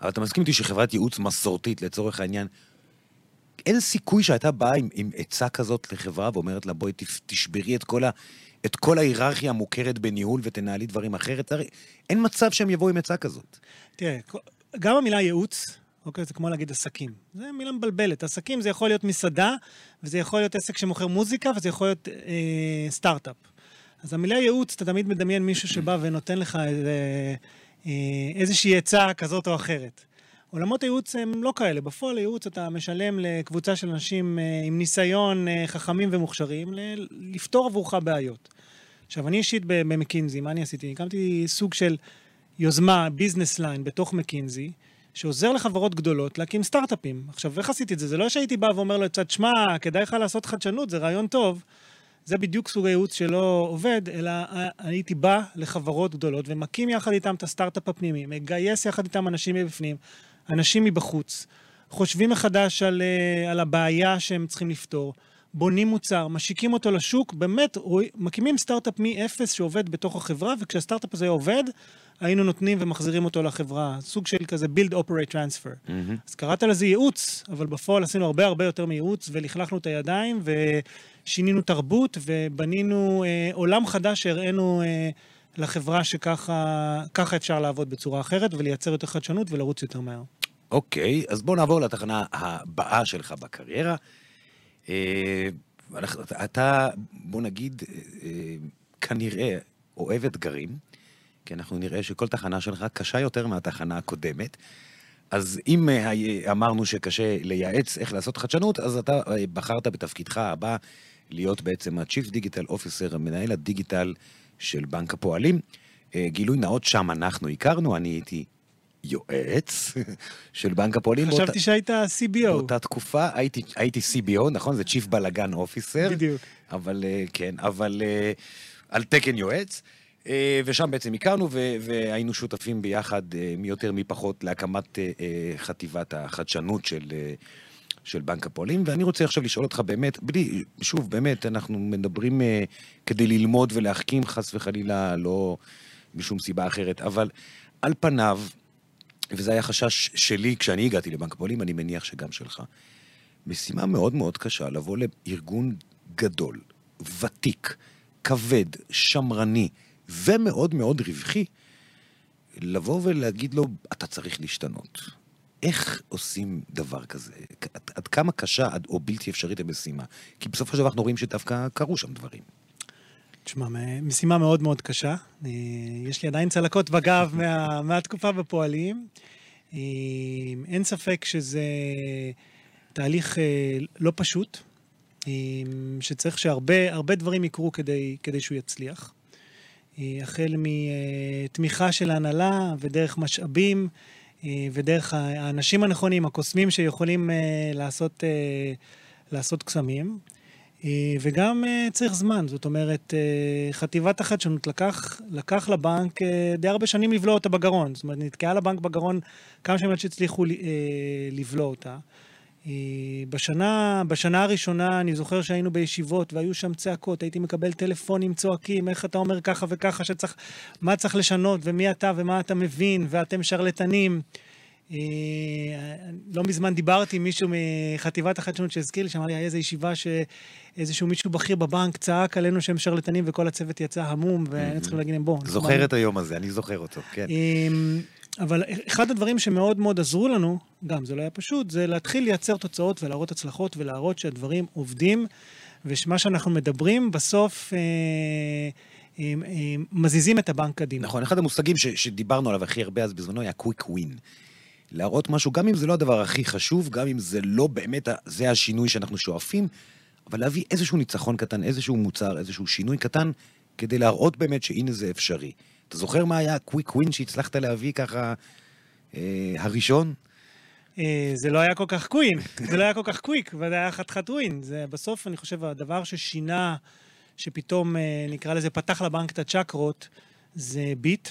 אבל 0.00 0.08
אתה 0.08 0.20
מסכים 0.20 0.40
איתי 0.40 0.52
שחברת 0.52 0.94
ייעוץ 0.94 1.18
מסורתית, 1.18 1.82
לצורך 1.82 2.20
העניין, 2.20 2.46
אין 3.66 3.80
סיכוי 3.80 4.22
שהייתה 4.22 4.50
באה 4.50 4.72
עם, 4.94 5.10
עצה 5.16 5.48
כזאת 5.48 5.92
לחברה 5.92 6.30
ואומרת 6.32 6.66
לה, 6.66 6.72
בואי 6.72 6.92
תשברי 7.26 7.76
את 7.76 7.84
כל, 7.84 8.04
ה, 8.04 8.10
את 8.66 8.76
כל 8.76 8.98
ההיררכיה 8.98 9.50
המוכרת 9.50 9.98
בניהול 9.98 10.40
ותנהלי 10.44 10.86
דברים 10.86 11.14
אחרת. 11.14 11.52
הרי 11.52 11.66
אין 12.10 12.18
מצב 12.24 12.50
שהם 12.50 12.70
יבואו 12.70 12.90
עם 12.90 12.96
עצה 12.96 13.16
כזאת. 13.16 13.58
תראה, 13.96 14.18
גם 14.78 14.96
המילה 14.96 15.20
ייעוץ, 15.20 15.78
אוקיי, 16.06 16.24
זה 16.24 16.34
כמו 16.34 16.48
להגיד 16.48 16.70
עסקים. 16.70 17.12
זה 17.34 17.52
מילה 17.52 17.72
מבלבלת. 17.72 18.22
עסקים 18.22 18.60
זה 18.60 18.68
יכול 18.68 18.88
להיות 18.88 19.04
מסעדה, 19.04 19.54
וזה 20.02 20.18
יכול 20.18 20.40
להיות 20.40 20.54
עסק 20.54 20.78
שמוכר 20.78 21.06
מוזיקה, 21.06 21.50
וזה 21.56 21.68
יכול 21.68 21.86
להיות 21.86 22.08
אה, 22.08 22.90
סטארט-אפ. 22.90 23.36
אז 24.04 24.12
המילה 24.12 24.36
ייעוץ, 24.36 24.74
אתה 24.74 24.84
תמיד 24.84 25.08
מדמיין 25.08 25.42
מישהו 25.42 25.68
שבא 25.68 25.98
ונותן 26.00 26.38
לך 26.38 26.58
איזה, 26.66 26.94
אה, 27.86 27.92
איזושהי 28.34 28.76
עצה 28.76 29.14
כזאת 29.14 29.46
או 29.46 29.54
אחרת. 29.54 30.04
עולמות 30.50 30.82
הייעוץ 30.82 31.16
הם 31.16 31.42
לא 31.42 31.52
כאלה. 31.56 31.80
בפועל 31.80 32.16
הייעוץ 32.16 32.46
אתה 32.46 32.70
משלם 32.70 33.18
לקבוצה 33.18 33.76
של 33.76 33.90
אנשים 33.90 34.38
אה, 34.38 34.62
עם 34.64 34.78
ניסיון 34.78 35.48
אה, 35.48 35.66
חכמים 35.66 36.08
ומוכשרים 36.12 36.68
לפתור 37.10 37.66
עבורך 37.66 37.94
בעיות. 37.94 38.48
עכשיו, 39.06 39.28
אני 39.28 39.36
אישית 39.36 39.62
במקינזי, 39.66 40.40
מה 40.40 40.50
אני 40.50 40.62
עשיתי? 40.62 40.92
הקמתי 40.92 41.44
סוג 41.46 41.74
של 41.74 41.96
יוזמה, 42.58 43.10
business 43.10 43.58
line, 43.58 43.84
בתוך 43.84 44.12
מקינזי, 44.12 44.70
שעוזר 45.14 45.52
לחברות 45.52 45.94
גדולות 45.94 46.38
להקים 46.38 46.62
סטארט-אפים. 46.62 47.24
עכשיו, 47.28 47.52
איך 47.58 47.70
עשיתי 47.70 47.94
את 47.94 47.98
זה? 47.98 48.08
זה 48.08 48.16
לא 48.16 48.28
שהייתי 48.28 48.56
בא 48.56 48.68
ואומר 48.74 48.96
לו 48.96 49.04
לצד, 49.04 49.30
שמע, 49.30 49.78
כדאי 49.80 50.02
לך 50.02 50.16
לעשות 50.20 50.46
חדשנות, 50.46 50.90
זה 50.90 50.98
רעיון 50.98 51.26
טוב. 51.26 51.62
זה 52.24 52.38
בדיוק 52.38 52.68
סוג 52.68 52.86
הייעוץ 52.86 53.14
שלא 53.14 53.66
עובד, 53.70 54.08
אלא 54.08 54.30
אה, 54.30 54.68
הייתי 54.78 55.14
בא 55.14 55.42
לחברות 55.56 56.14
גדולות 56.14 56.44
ומקים 56.48 56.88
יחד 56.88 57.12
איתם 57.12 57.34
את 57.34 57.42
הסטארט-אפ 57.42 57.88
הפנימי, 57.88 58.26
מגייס 58.26 58.86
יחד 58.86 59.04
איתם 59.04 59.28
אנשים 59.28 59.54
מבפנים, 59.54 59.96
אנשים 60.50 60.84
מבחוץ, 60.84 61.46
חושבים 61.90 62.30
מחדש 62.30 62.82
על, 62.82 63.02
אה, 63.02 63.50
על 63.50 63.60
הבעיה 63.60 64.20
שהם 64.20 64.46
צריכים 64.46 64.70
לפתור, 64.70 65.14
בונים 65.54 65.88
מוצר, 65.88 66.28
משיקים 66.28 66.72
אותו 66.72 66.90
לשוק, 66.90 67.34
באמת 67.34 67.76
מקימים 68.14 68.58
סטארט-אפ 68.58 69.00
מ-0 69.00 69.46
שעובד 69.46 69.88
בתוך 69.88 70.16
החברה, 70.16 70.54
וכשהסטארט-אפ 70.60 71.14
הזה 71.14 71.28
עובד, 71.28 71.64
היינו 72.20 72.44
נותנים 72.44 72.78
ומחזירים 72.80 73.24
אותו 73.24 73.42
לחברה. 73.42 73.96
סוג 74.00 74.26
של 74.26 74.36
כזה 74.48 74.66
build, 74.66 74.92
operate, 74.92 75.30
transfer. 75.30 75.88
Mm-hmm. 75.88 75.90
אז 76.28 76.34
קראת 76.34 76.62
לזה 76.62 76.86
ייעוץ, 76.86 77.44
אבל 77.48 77.66
בפועל 77.66 78.02
עשינו 78.02 78.24
הרבה 78.24 78.46
הרבה 78.46 78.64
יותר 78.64 78.86
מייעוץ, 78.86 79.28
ולכלכנו 79.32 79.78
את 79.78 79.86
הידיים, 79.86 80.42
ושינינו 81.24 81.62
תרבות, 81.62 82.18
ובנינו 82.20 83.24
אה, 83.24 83.50
עולם 83.52 83.86
חדש 83.86 84.22
שהראינו 84.22 84.82
אה, 84.82 85.10
לחברה 85.60 86.04
שככה 86.04 87.36
אפשר 87.36 87.60
לעבוד 87.60 87.90
בצורה 87.90 88.20
אחרת, 88.20 88.54
ולייצר 88.54 88.90
יותר 88.90 89.06
חדשנות 89.06 89.50
ולרוץ 89.50 89.82
יותר 89.82 90.00
מהר. 90.00 90.22
אוקיי, 90.70 91.24
אז 91.28 91.42
בואו 91.42 91.56
נעבור 91.56 91.80
לתחנה 91.80 92.24
הבאה 92.32 93.04
שלך 93.04 93.32
בקריירה. 93.32 93.96
אה, 94.88 95.48
אתה, 96.44 96.88
בוא 97.12 97.42
נגיד, 97.42 97.82
אה, 98.22 98.28
כנראה 99.00 99.58
אוהב 99.96 100.24
אתגרים, 100.24 100.78
כי 101.44 101.54
אנחנו 101.54 101.78
נראה 101.78 102.02
שכל 102.02 102.28
תחנה 102.28 102.60
שלך 102.60 102.84
קשה 102.92 103.20
יותר 103.20 103.46
מהתחנה 103.46 103.98
הקודמת. 103.98 104.56
אז 105.30 105.60
אם 105.66 105.88
אה, 105.88 106.12
אמרנו 106.50 106.86
שקשה 106.86 107.36
לייעץ 107.42 107.98
איך 107.98 108.12
לעשות 108.12 108.36
חדשנות, 108.36 108.80
אז 108.80 108.96
אתה 108.96 109.20
בחרת 109.52 109.86
בתפקידך 109.86 110.38
הבא 110.38 110.76
להיות 111.30 111.62
בעצם 111.62 111.98
ה-Chief 111.98 112.26
Digital 112.26 112.70
Officer, 112.70 113.16
מנהל 113.18 113.52
הדיגיטל 113.52 114.14
של 114.60 114.84
בנק 114.84 115.14
הפועלים. 115.14 115.60
גילוי 116.16 116.58
נאות, 116.58 116.84
שם 116.84 117.10
אנחנו 117.10 117.48
הכרנו, 117.48 117.96
אני 117.96 118.08
הייתי 118.08 118.44
יועץ 119.04 119.94
של 120.52 120.74
בנק 120.74 120.96
הפועלים. 120.96 121.28
חשבתי 121.28 121.44
באות... 121.44 121.58
שהיית 121.58 121.90
CBO. 121.90 122.46
באותה 122.46 122.78
תקופה 122.78 123.28
הייתי, 123.34 123.62
הייתי 123.76 124.00
CBO, 124.00 124.50
נכון? 124.50 124.76
זה 124.76 124.82
Chief 124.82 125.08
בלאגן 125.08 125.52
אופיסר. 125.52 126.08
בדיוק. 126.10 126.40
אבל 126.72 127.04
אה, 127.04 127.24
כן, 127.32 127.54
אבל 127.58 128.02
אה, 128.04 128.32
על 128.88 129.04
תקן 129.04 129.38
יועץ. 129.38 129.82
אה, 130.26 130.60
ושם 130.64 130.90
בעצם 130.90 131.14
הכרנו 131.14 131.48
והיינו 131.80 132.34
שותפים 132.34 132.82
ביחד, 132.82 133.22
מי 133.58 133.68
יותר 133.68 133.92
מי 133.92 134.04
פחות, 134.04 134.44
להקמת 134.44 134.98
חטיבת 135.56 136.14
החדשנות 136.14 136.84
של, 136.84 137.12
של 138.04 138.20
בנק 138.20 138.46
הפועלים. 138.46 138.82
ואני 138.86 139.02
רוצה 139.02 139.24
עכשיו 139.24 139.42
לשאול 139.42 139.64
אותך 139.64 139.80
באמת, 139.80 140.22
בלי, 140.22 140.64
שוב, 140.80 141.10
באמת, 141.10 141.46
אנחנו 141.46 141.78
מדברים 141.78 142.40
כדי 143.06 143.26
ללמוד 143.26 143.72
ולהחכים, 143.76 144.24
חס 144.24 144.54
וחלילה, 144.54 145.16
לא 145.16 145.56
משום 146.14 146.38
סיבה 146.38 146.66
אחרת, 146.66 147.00
אבל 147.00 147.30
על 147.82 147.92
פניו, 148.00 148.40
וזה 149.30 149.52
היה 149.52 149.62
חשש 149.62 150.10
שלי 150.14 150.56
כשאני 150.56 150.86
הגעתי 150.86 151.10
לבנק 151.10 151.32
הפועלים, 151.32 151.62
אני 151.62 151.72
מניח 151.72 152.04
שגם 152.04 152.32
שלך. 152.32 152.62
משימה 153.46 153.86
מאוד 153.86 154.14
מאוד 154.14 154.38
קשה 154.38 154.70
לבוא 154.70 154.98
לארגון 155.26 155.74
גדול, 156.14 156.60
ותיק, 157.20 157.76
כבד, 158.24 158.64
שמרני 158.90 159.68
ומאוד 160.08 160.74
מאוד 160.74 161.00
רווחי, 161.00 161.44
לבוא 162.60 163.00
ולהגיד 163.02 163.54
לו, 163.54 163.64
אתה 163.92 164.06
צריך 164.06 164.40
להשתנות. 164.40 165.19
איך 165.62 166.02
עושים 166.08 166.62
דבר 166.70 167.04
כזה? 167.04 167.32
עד, 167.74 167.90
עד 167.94 168.08
כמה 168.08 168.32
קשה 168.32 168.68
עד, 168.72 168.86
או 168.88 169.00
בלתי 169.00 169.30
אפשרית 169.30 169.60
המשימה? 169.60 170.04
כי 170.40 170.48
בסופו 170.48 170.72
של 170.72 170.78
דבר 170.78 170.86
אנחנו 170.88 171.02
רואים 171.02 171.16
שדווקא 171.16 171.68
קרו 171.74 171.96
שם 171.96 172.12
דברים. 172.12 172.42
תשמע, 173.44 173.66
משימה 174.02 174.38
מאוד 174.38 174.62
מאוד 174.62 174.82
קשה. 174.82 175.14
אה, 175.44 175.50
יש 176.08 176.22
לי 176.22 176.28
עדיין 176.28 176.48
צלקות 176.48 176.90
בגב 176.90 177.32
מה, 177.38 177.82
מהתקופה 177.82 178.32
בפועלים. 178.32 179.06
אה, 179.74 179.78
אין 180.68 180.84
ספק 180.84 181.24
שזה 181.24 181.62
תהליך 182.92 183.38
אה, 183.38 183.78
לא 184.00 184.12
פשוט. 184.16 184.58
שצריך 186.00 186.38
שהרבה 186.38 187.14
דברים 187.14 187.44
יקרו 187.44 187.72
כדי, 187.72 188.16
כדי 188.22 188.40
שהוא 188.40 188.58
יצליח. 188.58 189.14
החל 189.98 190.54
מתמיכה 190.58 191.92
של 191.92 192.10
ההנהלה 192.10 192.74
ודרך 192.78 193.18
משאבים 193.18 193.88
ודרך 194.72 195.14
האנשים 195.14 195.82
הנכונים, 195.82 196.26
הקוסמים 196.26 196.70
שיכולים 196.70 197.30
לעשות, 197.74 198.24
לעשות 199.32 199.62
קסמים. 199.62 200.18
וגם 201.20 201.64
צריך 201.92 202.14
זמן, 202.14 202.48
זאת 202.48 202.64
אומרת, 202.64 203.14
חטיבת 203.72 204.20
החדשנות 204.20 204.66
לקח, 204.66 205.20
לקח 205.30 205.68
לבנק 205.68 206.18
די 206.58 206.68
הרבה 206.68 206.86
שנים 206.86 207.12
לבלוע 207.12 207.34
אותה 207.34 207.48
בגרון. 207.48 207.94
זאת 207.94 208.04
אומרת, 208.04 208.18
נתקעה 208.18 208.54
לבנק 208.54 208.80
בגרון 208.80 209.20
כמה 209.64 209.78
שנים 209.78 209.90
עד 209.90 209.98
שהצליחו 209.98 210.44
לבלוע 211.32 211.66
אותה. 211.66 211.98
בשנה, 213.28 214.02
בשנה 214.08 214.42
הראשונה 214.42 215.00
אני 215.00 215.16
זוכר 215.16 215.42
שהיינו 215.42 215.70
בישיבות 215.70 216.32
והיו 216.32 216.54
שם 216.54 216.74
צעקות, 216.74 217.22
הייתי 217.22 217.38
מקבל 217.38 217.72
טלפונים 217.72 218.34
צועקים, 218.34 218.88
איך 218.88 219.04
אתה 219.04 219.18
אומר 219.18 219.40
ככה 219.40 219.66
וככה, 219.68 220.04
שצריך, 220.04 220.36
מה 220.80 220.96
צריך 220.96 221.16
לשנות 221.16 221.60
ומי 221.64 221.90
אתה 221.90 222.12
ומה 222.16 222.40
אתה 222.40 222.54
מבין 222.54 223.06
ואתם 223.10 223.42
שרלטנים. 223.42 224.20
לא 226.34 226.42
מזמן 226.48 226.74
דיברתי 226.74 227.16
עם 227.16 227.24
מישהו 227.24 227.48
מחטיבת 227.50 228.38
החדשנות 228.38 228.70
שהזכיר 228.70 229.02
לי, 229.02 229.08
שאמר 229.08 229.26
לי, 229.26 229.34
היה 229.34 229.44
איזו 229.44 229.56
ישיבה 229.56 229.92
שאיזשהו 229.94 231.06
מישהו 231.06 231.30
בכיר 231.30 231.56
בבנק 231.56 231.96
צעק 231.96 232.36
עלינו 232.36 232.60
שהם 232.60 232.78
שרלטנים 232.78 233.24
וכל 233.26 233.48
הצוות 233.48 233.80
יצא 233.80 234.02
המום, 234.02 234.44
והיינו 234.50 234.80
צריכים 234.80 234.98
להגיד 234.98 235.14
להם, 235.14 235.24
בואו. 235.24 235.38
זוכר 235.46 235.84
את 235.84 235.92
היום 235.92 236.18
הזה, 236.18 236.36
אני 236.36 236.50
זוכר 236.50 236.78
אותו, 236.78 237.00
כן. 237.12 237.26
אבל 238.40 238.62
אחד 238.86 239.10
הדברים 239.10 239.38
שמאוד 239.38 239.78
מאוד 239.78 240.00
עזרו 240.00 240.28
לנו, 240.28 240.58
גם 240.86 241.04
זה 241.04 241.14
לא 241.14 241.20
היה 241.20 241.30
פשוט, 241.30 241.70
זה 241.70 241.86
להתחיל 241.86 242.24
לייצר 242.24 242.56
תוצאות 242.56 243.02
ולהראות 243.02 243.30
הצלחות 243.30 243.76
ולהראות 243.76 244.18
שהדברים 244.18 244.66
עובדים, 244.72 245.26
ושמה 245.84 246.18
שאנחנו 246.18 246.50
מדברים 246.50 247.10
בסוף... 247.10 247.72
אה, 247.72 247.78
אה, 249.18 249.34
אה, 249.46 249.74
מזיזים 249.92 250.38
את 250.38 250.48
הבנק 250.48 250.74
קדימה. 250.74 251.06
נכון, 251.06 251.22
אחד 251.22 251.38
המושגים 251.38 251.76
ש, 251.76 251.86
שדיברנו 251.86 252.48
עליו 252.48 252.64
הכי 252.64 252.82
הרבה 252.82 253.04
אז 253.04 253.12
בזמנו 253.12 253.40
היה 253.40 253.52
קוויק 253.52 253.90
ווין. 253.90 254.14
להראות 254.92 255.30
משהו, 255.30 255.52
גם 255.52 255.68
אם 255.68 255.74
זה 255.74 255.86
לא 255.86 255.92
הדבר 255.92 256.20
הכי 256.20 256.44
חשוב, 256.44 256.88
גם 256.88 257.06
אם 257.06 257.18
זה 257.18 257.40
לא 257.44 257.66
באמת, 257.66 258.08
זה 258.26 258.50
השינוי 258.50 258.88
שאנחנו 258.88 259.18
שואפים, 259.18 259.68
אבל 260.30 260.40
להביא 260.40 260.64
איזשהו 260.70 260.98
ניצחון 260.98 261.36
קטן, 261.36 261.62
איזשהו 261.62 261.96
מוצר, 261.96 262.38
איזשהו 262.38 262.66
שינוי 262.66 262.98
קטן, 262.98 263.30
כדי 263.78 263.98
להראות 263.98 264.36
באמת 264.36 264.62
שהנה 264.62 264.92
זה 264.92 265.10
אפשרי. 265.10 265.52
אתה 265.90 265.98
זוכר 265.98 266.24
מה 266.24 266.36
היה 266.36 266.54
הקוויק 266.54 266.96
ווין 266.96 267.12
שהצלחת 267.12 267.56
להביא 267.56 267.92
ככה 267.92 268.34
אה, 269.14 269.54
הראשון? 269.58 270.14
אה, 270.98 271.32
זה 271.34 271.50
לא 271.50 271.58
היה 271.58 271.74
כל 271.74 271.84
כך 271.88 272.06
קווין, 272.06 272.38
זה 272.70 272.76
לא 272.76 272.82
היה 272.82 272.94
כל 272.94 273.02
כך 273.04 273.20
קוויק, 273.20 273.54
וזה 273.54 273.74
היה 273.74 273.92
חתיכת 273.92 274.30
ווין. 274.30 274.62
זה 274.62 274.84
בסוף, 274.90 275.26
אני 275.26 275.36
חושב, 275.36 275.64
הדבר 275.64 276.04
ששינה, 276.04 276.76
שפתאום, 277.36 277.96
אה, 277.96 278.26
נקרא 278.28 278.54
לזה, 278.54 278.70
פתח 278.70 279.02
לבנק 279.02 279.30
את 279.30 279.38
הצ'קרות, 279.38 280.08
זה 280.54 280.92
ביט. 280.98 281.28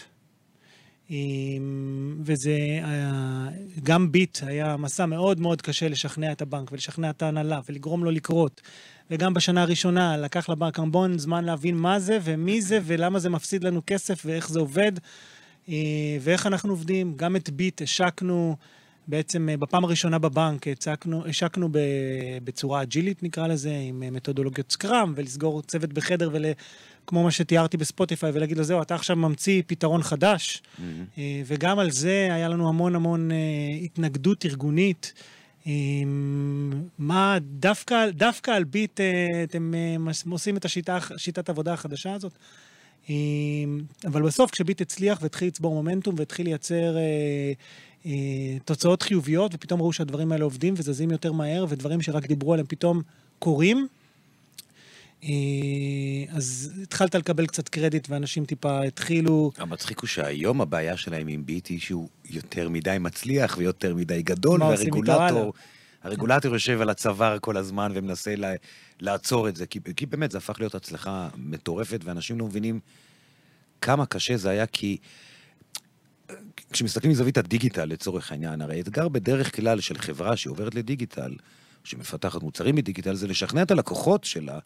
וזה, 2.23 2.57
גם 3.83 4.11
ביט 4.11 4.39
היה 4.41 4.77
מסע 4.77 5.05
מאוד 5.05 5.39
מאוד 5.39 5.61
קשה 5.61 5.87
לשכנע 5.87 6.31
את 6.31 6.41
הבנק 6.41 6.71
ולשכנע 6.71 7.09
את 7.09 7.21
ההנהלה 7.21 7.59
ולגרום 7.69 8.03
לו 8.03 8.11
לקרות. 8.11 8.61
וגם 9.11 9.33
בשנה 9.33 9.61
הראשונה 9.61 10.17
לקח 10.17 10.49
לבנק 10.49 10.79
המון 10.79 11.17
זמן 11.17 11.45
להבין 11.45 11.77
מה 11.77 11.99
זה 11.99 12.17
ומי 12.23 12.61
זה 12.61 12.79
ולמה 12.83 13.19
זה 13.19 13.29
מפסיד 13.29 13.63
לנו 13.63 13.81
כסף 13.87 14.21
ואיך 14.25 14.49
זה 14.49 14.59
עובד 14.59 14.91
אה, 15.69 16.17
ואיך 16.21 16.47
אנחנו 16.47 16.69
עובדים. 16.69 17.13
גם 17.15 17.35
את 17.35 17.49
ביט 17.49 17.81
השקנו 17.81 18.55
בעצם 19.07 19.49
אה, 19.49 19.57
בפעם 19.57 19.83
הראשונה 19.83 20.19
בבנק, 20.19 20.67
הצקנו, 20.67 21.25
השקנו 21.27 21.69
בצורה 22.43 22.81
אג'ילית 22.81 23.23
נקרא 23.23 23.47
לזה, 23.47 23.75
עם 23.87 24.03
אה, 24.03 24.11
מתודולוגיות 24.11 24.71
סקראם 24.71 25.13
ולסגור 25.15 25.61
צוות 25.61 25.93
בחדר 25.93 26.29
ול... 26.33 26.45
כמו 27.07 27.23
מה 27.23 27.31
שתיארתי 27.31 27.77
בספוטיפיי, 27.77 28.31
ולהגיד 28.33 28.57
לו, 28.57 28.63
זהו, 28.63 28.81
אתה 28.81 28.95
עכשיו 28.95 29.15
ממציא 29.15 29.61
פתרון 29.67 30.03
חדש. 30.03 30.61
Mm-hmm. 30.61 31.19
וגם 31.45 31.79
על 31.79 31.91
זה 31.91 32.29
היה 32.31 32.49
לנו 32.49 32.69
המון 32.69 32.95
המון 32.95 33.29
התנגדות 33.83 34.45
ארגונית. 34.45 35.13
מה, 36.97 37.37
דווקא, 37.41 38.09
דווקא 38.09 38.51
על 38.51 38.63
ביט 38.63 38.99
אה, 38.99 39.43
אתם 39.43 39.73
אה, 39.75 40.11
עושים 40.29 40.57
את 40.57 40.65
השיטה, 40.65 40.97
שיטת 41.17 41.49
העבודה 41.49 41.73
החדשה 41.73 42.13
הזאת? 42.13 42.31
אבל 44.05 44.21
בסוף, 44.21 44.51
כשביט 44.51 44.81
הצליח 44.81 45.19
והתחיל 45.21 45.47
לצבור 45.47 45.73
מומנטום 45.73 46.15
והתחיל 46.17 46.45
לייצר 46.45 46.97
אה, 46.97 47.01
אה, 48.05 48.57
תוצאות 48.65 49.01
חיוביות, 49.01 49.55
ופתאום 49.55 49.81
ראו 49.81 49.93
שהדברים 49.93 50.31
האלה 50.31 50.43
עובדים 50.43 50.73
וזזים 50.77 51.11
יותר 51.11 51.31
מהר, 51.31 51.65
ודברים 51.69 52.01
שרק 52.01 52.27
דיברו 52.27 52.53
עליהם 52.53 52.67
פתאום 52.67 53.01
קורים, 53.39 53.87
אז 56.29 56.73
התחלת 56.83 57.15
לקבל 57.15 57.47
קצת 57.47 57.69
קרדיט 57.69 58.09
ואנשים 58.09 58.45
טיפה 58.45 58.83
התחילו... 58.83 59.51
המצחיק 59.57 59.99
הוא 59.99 60.07
שהיום 60.07 60.61
הבעיה 60.61 60.97
שלהם 60.97 61.27
עם 61.27 61.45
ביטי 61.45 61.79
שהוא 61.79 62.09
יותר 62.29 62.69
מדי 62.69 62.97
מצליח 62.99 63.55
ויותר 63.57 63.95
מדי 63.95 64.21
גדול, 64.21 64.63
והרגולטור... 64.63 65.53
הרגולטור 66.03 66.53
יושב 66.53 66.81
על 66.81 66.89
הצוואר 66.89 67.39
כל 67.39 67.57
הזמן 67.57 67.91
ומנסה 67.95 68.35
לה, 68.35 68.53
לעצור 68.99 69.49
את 69.49 69.55
זה, 69.55 69.65
כי, 69.65 69.79
כי 69.95 70.05
באמת 70.05 70.31
זה 70.31 70.37
הפך 70.37 70.59
להיות 70.59 70.75
הצלחה 70.75 71.29
מטורפת, 71.37 71.99
ואנשים 72.03 72.39
לא 72.39 72.45
מבינים 72.45 72.79
כמה 73.81 74.05
קשה 74.05 74.37
זה 74.37 74.49
היה, 74.49 74.65
כי 74.65 74.97
כשמסתכלים 76.73 77.11
מזווית 77.11 77.37
הדיגיטל 77.37 77.85
לצורך 77.85 78.31
העניין, 78.31 78.61
הרי 78.61 78.81
אתגר 78.81 79.07
בדרך 79.07 79.55
כלל 79.55 79.79
של 79.79 79.97
חברה 79.97 80.37
שעוברת 80.37 80.75
לדיגיטל, 80.75 81.35
שמפתחת 81.83 82.43
מוצרים 82.43 82.75
מדיגיטל, 82.75 83.15
זה 83.15 83.27
לשכנע 83.27 83.61
את 83.61 83.71
הלקוחות 83.71 84.23
שלה 84.23 84.59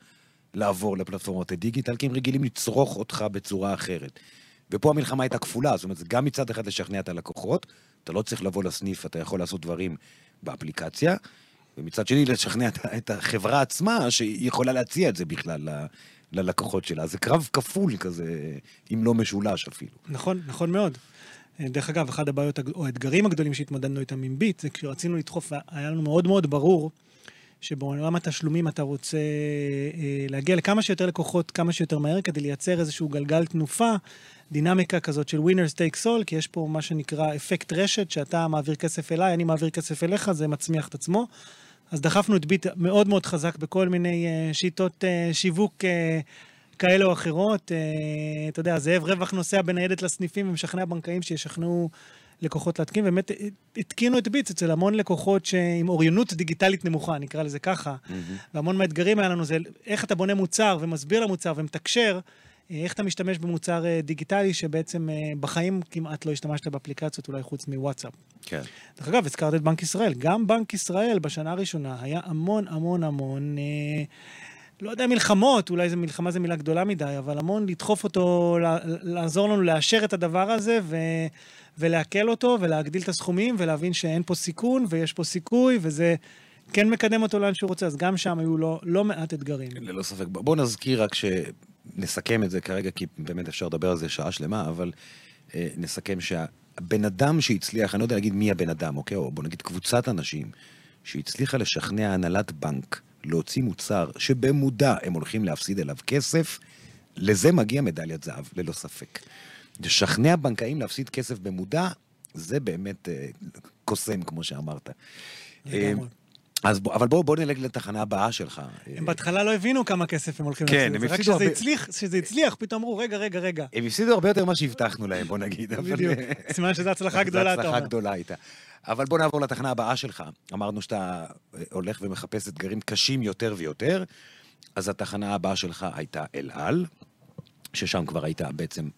לעבור 0.53 0.97
לפלטפורמות 0.97 1.51
הדיגיטל, 1.51 1.95
כי 1.95 2.05
הם 2.05 2.11
רגילים 2.11 2.43
לצרוך 2.43 2.95
אותך 2.95 3.25
בצורה 3.31 3.73
אחרת. 3.73 4.19
ופה 4.71 4.89
המלחמה 4.89 5.23
הייתה 5.23 5.37
כפולה, 5.37 5.77
זאת 5.77 5.83
אומרת, 5.83 5.97
זה 5.97 6.05
גם 6.07 6.25
מצד 6.25 6.49
אחד 6.49 6.67
לשכנע 6.67 6.99
את 6.99 7.09
הלקוחות, 7.09 7.65
אתה 8.03 8.13
לא 8.13 8.21
צריך 8.21 8.43
לבוא 8.43 8.63
לסניף, 8.63 9.05
אתה 9.05 9.19
יכול 9.19 9.39
לעשות 9.39 9.61
דברים 9.61 9.95
באפליקציה, 10.43 11.15
ומצד 11.77 12.07
שני 12.07 12.25
לשכנע 12.25 12.67
את 12.97 13.09
החברה 13.09 13.61
עצמה 13.61 14.11
שהיא 14.11 14.47
יכולה 14.47 14.71
להציע 14.71 15.09
את 15.09 15.15
זה 15.15 15.25
בכלל 15.25 15.69
ללקוחות 16.31 16.85
שלה. 16.85 17.07
זה 17.07 17.17
קרב 17.17 17.49
כפול 17.53 17.97
כזה, 17.97 18.57
אם 18.93 19.03
לא 19.03 19.13
משולש 19.13 19.67
אפילו. 19.67 19.91
נכון, 20.07 20.41
נכון 20.47 20.71
מאוד. 20.71 20.97
דרך 21.59 21.89
אגב, 21.89 22.09
אחד 22.09 22.29
הבעיות 22.29 22.59
או 22.75 22.85
האתגרים 22.85 23.25
הגדולים 23.25 23.53
שהתמודדנו 23.53 23.99
איתם 23.99 24.23
עם 24.23 24.39
ביט, 24.39 24.59
זה 24.59 24.69
כשרצינו 24.69 25.17
לדחוף, 25.17 25.51
היה 25.67 25.91
לנו 25.91 26.01
מאוד 26.01 26.27
מאוד 26.27 26.49
ברור 26.49 26.91
שבעולם 27.63 28.15
התשלומים 28.15 28.67
אתה 28.67 28.81
רוצה 28.81 29.17
אה, 29.17 30.25
להגיע 30.29 30.55
לכמה 30.55 30.81
שיותר 30.81 31.05
לקוחות 31.05 31.51
כמה 31.51 31.73
שיותר 31.73 31.97
מהר 31.97 32.21
כדי 32.21 32.41
לייצר 32.41 32.79
איזשהו 32.79 33.09
גלגל 33.09 33.45
תנופה, 33.45 33.91
דינמיקה 34.51 34.99
כזאת 34.99 35.29
של 35.29 35.37
winners 35.37 35.73
take 35.73 36.05
all, 36.05 36.23
כי 36.25 36.35
יש 36.35 36.47
פה 36.47 36.67
מה 36.69 36.81
שנקרא 36.81 37.35
אפקט 37.35 37.73
רשת, 37.73 38.11
שאתה 38.11 38.47
מעביר 38.47 38.75
כסף 38.75 39.11
אליי, 39.11 39.33
אני 39.33 39.43
מעביר 39.43 39.69
כסף 39.69 40.03
אליך, 40.03 40.31
זה 40.31 40.47
מצמיח 40.47 40.87
את 40.87 40.95
עצמו. 40.95 41.27
אז 41.91 42.01
דחפנו 42.01 42.35
את 42.35 42.45
ביט 42.45 42.67
מאוד 42.75 43.07
מאוד 43.07 43.25
חזק 43.25 43.57
בכל 43.57 43.89
מיני 43.89 44.27
uh, 44.27 44.53
שיטות 44.53 45.03
uh, 45.03 45.33
שיווק 45.33 45.83
כאלה 46.79 47.05
או 47.05 47.13
אחרות. 47.13 47.71
אתה 48.49 48.59
יודע, 48.59 48.79
זאב 48.79 49.03
רווח 49.03 49.31
נוסע 49.31 49.61
בניידת 49.61 50.01
לסניפים 50.01 50.49
ומשכנע 50.49 50.85
בנקאים 50.85 51.21
שישכנעו 51.21 51.89
לקוחות 52.43 52.79
להתקין, 52.79 53.03
באמת 53.03 53.31
התקינו 53.77 54.17
את 54.17 54.27
ביט 54.27 54.49
אצל 54.49 54.71
המון 54.71 54.93
לקוחות 54.93 55.45
שעם 55.45 55.89
אוריינות 55.89 56.33
דיגיטלית 56.33 56.85
נמוכה, 56.85 57.17
נקרא 57.17 57.43
לזה 57.43 57.59
ככה. 57.59 57.95
Mm-hmm. 57.95 58.11
והמון 58.53 58.77
מהאתגרים 58.77 59.19
היה 59.19 59.29
לנו 59.29 59.45
זה 59.45 59.57
איך 59.85 60.03
אתה 60.03 60.15
בונה 60.15 60.33
מוצר 60.33 60.77
ומסביר 60.81 61.19
למוצר 61.19 61.53
ומתקשר, 61.55 62.19
אה, 62.71 62.83
איך 62.83 62.93
אתה 62.93 63.03
משתמש 63.03 63.37
במוצר 63.37 63.85
אה, 63.85 63.99
דיגיטלי 64.03 64.53
שבעצם 64.53 65.09
אה, 65.09 65.15
בחיים 65.39 65.81
כמעט 65.91 66.25
לא 66.25 66.31
השתמשת 66.31 66.67
באפליקציות, 66.67 67.27
אולי 67.27 67.43
חוץ 67.43 67.67
מוואטסאפ. 67.67 68.13
כן. 68.41 68.61
דרך 68.97 69.07
אגב, 69.07 69.25
הזכרת 69.25 69.53
את 69.53 69.61
בנק 69.61 69.83
ישראל. 69.83 70.13
גם 70.13 70.47
בנק 70.47 70.73
ישראל 70.73 71.19
בשנה 71.19 71.51
הראשונה 71.51 71.97
היה 72.01 72.19
המון 72.23 72.67
המון 72.67 73.03
המון... 73.03 73.55
אה, 73.57 74.03
לא 74.83 74.91
יודע, 74.91 75.07
מלחמות, 75.07 75.69
אולי 75.69 75.89
זו 75.89 75.97
מלחמה 75.97 76.31
זו 76.31 76.39
מילה 76.39 76.55
גדולה 76.55 76.83
מדי, 76.83 77.15
אבל 77.17 77.37
המון 77.37 77.69
לדחוף 77.69 78.03
אותו, 78.03 78.57
לעזור 79.03 79.49
לנו 79.49 79.61
לאשר 79.61 80.01
את 80.05 80.13
הדבר 80.13 80.51
הזה 80.51 80.79
ו, 80.83 80.97
ולעכל 81.77 82.29
אותו 82.29 82.57
ולהגדיל 82.61 83.01
את 83.01 83.09
הסכומים 83.09 83.55
ולהבין 83.57 83.93
שאין 83.93 84.23
פה 84.25 84.35
סיכון 84.35 84.85
ויש 84.89 85.13
פה 85.13 85.23
סיכוי 85.23 85.77
וזה 85.81 86.15
כן 86.73 86.89
מקדם 86.89 87.21
אותו 87.21 87.39
לאן 87.39 87.53
שהוא 87.53 87.67
רוצה, 87.67 87.85
אז 87.85 87.97
גם 87.97 88.17
שם 88.17 88.39
היו 88.39 88.57
לו 88.57 88.79
לא 88.83 89.03
מעט 89.03 89.33
אתגרים. 89.33 89.71
ללא 89.81 90.03
ספק. 90.03 90.25
בוא 90.27 90.55
נזכיר 90.55 91.03
רק 91.03 91.11
שנסכם 91.13 92.43
את 92.43 92.51
זה 92.51 92.61
כרגע, 92.61 92.91
כי 92.91 93.05
באמת 93.17 93.47
אפשר 93.47 93.67
לדבר 93.67 93.91
על 93.91 93.97
זה 93.97 94.09
שעה 94.09 94.31
שלמה, 94.31 94.69
אבל 94.69 94.91
אה, 95.55 95.67
נסכם 95.77 96.21
שהבן 96.21 97.05
אדם 97.05 97.41
שהצליח, 97.41 97.95
אני 97.95 97.99
לא 97.99 98.05
יודע 98.05 98.15
להגיד 98.15 98.33
מי 98.33 98.51
הבן 98.51 98.69
אדם, 98.69 98.97
אוקיי? 98.97 99.17
או 99.17 99.31
בוא 99.31 99.43
נגיד 99.43 99.61
קבוצת 99.61 100.09
אנשים 100.09 100.51
שהצליחה 101.03 101.57
לשכנע 101.57 102.13
הנהלת 102.13 102.51
בנק 102.51 103.01
להוציא 103.25 103.63
מוצר 103.63 104.11
שבמודע 104.17 104.95
הם 105.03 105.13
הולכים 105.13 105.45
להפסיד 105.45 105.79
אליו 105.79 105.95
כסף, 106.07 106.59
לזה 107.15 107.51
מגיע 107.51 107.81
מדליית 107.81 108.23
זהב, 108.23 108.45
ללא 108.57 108.71
ספק. 108.71 109.19
לשכנע 109.79 110.35
בנקאים 110.35 110.81
להפסיד 110.81 111.09
כסף 111.09 111.39
במודע, 111.39 111.87
זה 112.33 112.59
באמת 112.59 113.09
אה, 113.09 113.27
קוסם, 113.85 114.21
כמו 114.21 114.43
שאמרת. 114.43 114.89
לגמרי. 115.65 116.07
אז 116.63 116.79
בוא, 116.79 116.93
אבל 116.93 117.07
בואו 117.07 117.23
בוא 117.23 117.35
נלך 117.37 117.57
לתחנה 117.59 118.01
הבאה 118.01 118.31
שלך. 118.31 118.61
הם 118.95 119.05
בהתחלה 119.05 119.43
לא 119.43 119.53
הבינו 119.55 119.85
כמה 119.85 120.05
כסף 120.07 120.39
הם 120.39 120.45
הולכים 120.45 120.67
כן, 120.67 120.73
להפסיד. 120.75 120.95
הם 120.95 121.07
זה 121.07 121.13
רק 121.13 121.19
כשזה 121.19 121.31
הרבה- 121.31 121.45
הצליח, 121.45 121.85
כשזה 121.89 122.17
הצליח, 122.17 122.55
פתאום 122.59 122.81
אמרו, 122.81 122.97
רגע, 122.97 123.17
רגע, 123.17 123.39
רגע. 123.39 123.65
הם 123.73 123.85
הפסידו 123.85 124.13
הרבה 124.13 124.29
יותר 124.29 124.45
ממה 124.45 124.55
שהבטחנו 124.55 125.07
להם, 125.07 125.27
בוא 125.27 125.37
נגיד. 125.37 125.73
בדיוק. 125.73 126.19
סימן 126.51 126.73
שזו 126.73 126.89
הצלחה 126.89 127.23
גדולה, 127.29 127.43
זו 127.43 127.53
אתה 127.53 127.61
הצלחה 127.61 127.77
אומר. 127.77 127.87
גדולה 127.87 128.11
הייתה. 128.11 128.33
אבל 128.87 129.05
בוא 129.05 129.19
נעבור 129.19 129.41
לתחנה 129.41 129.69
הבאה 129.71 129.95
שלך. 129.95 130.23
אמרנו 130.53 130.81
שאתה 130.81 131.25
אה, 131.55 131.63
הולך 131.71 131.99
ומחפש 132.01 132.47
אתגרים 132.47 132.79
קשים 132.81 133.21
יותר 133.21 133.53
ויותר, 133.57 134.03
אז 134.75 134.89
התחנה 134.89 135.33
הבאה 135.33 135.55
שלך 135.55 135.85
הייתה 135.95 136.25
אל 136.35 136.49
על, 136.53 136.85
ששם 137.73 138.05
כבר 138.05 138.25
היית 138.25 138.41
בעצם 138.41 138.89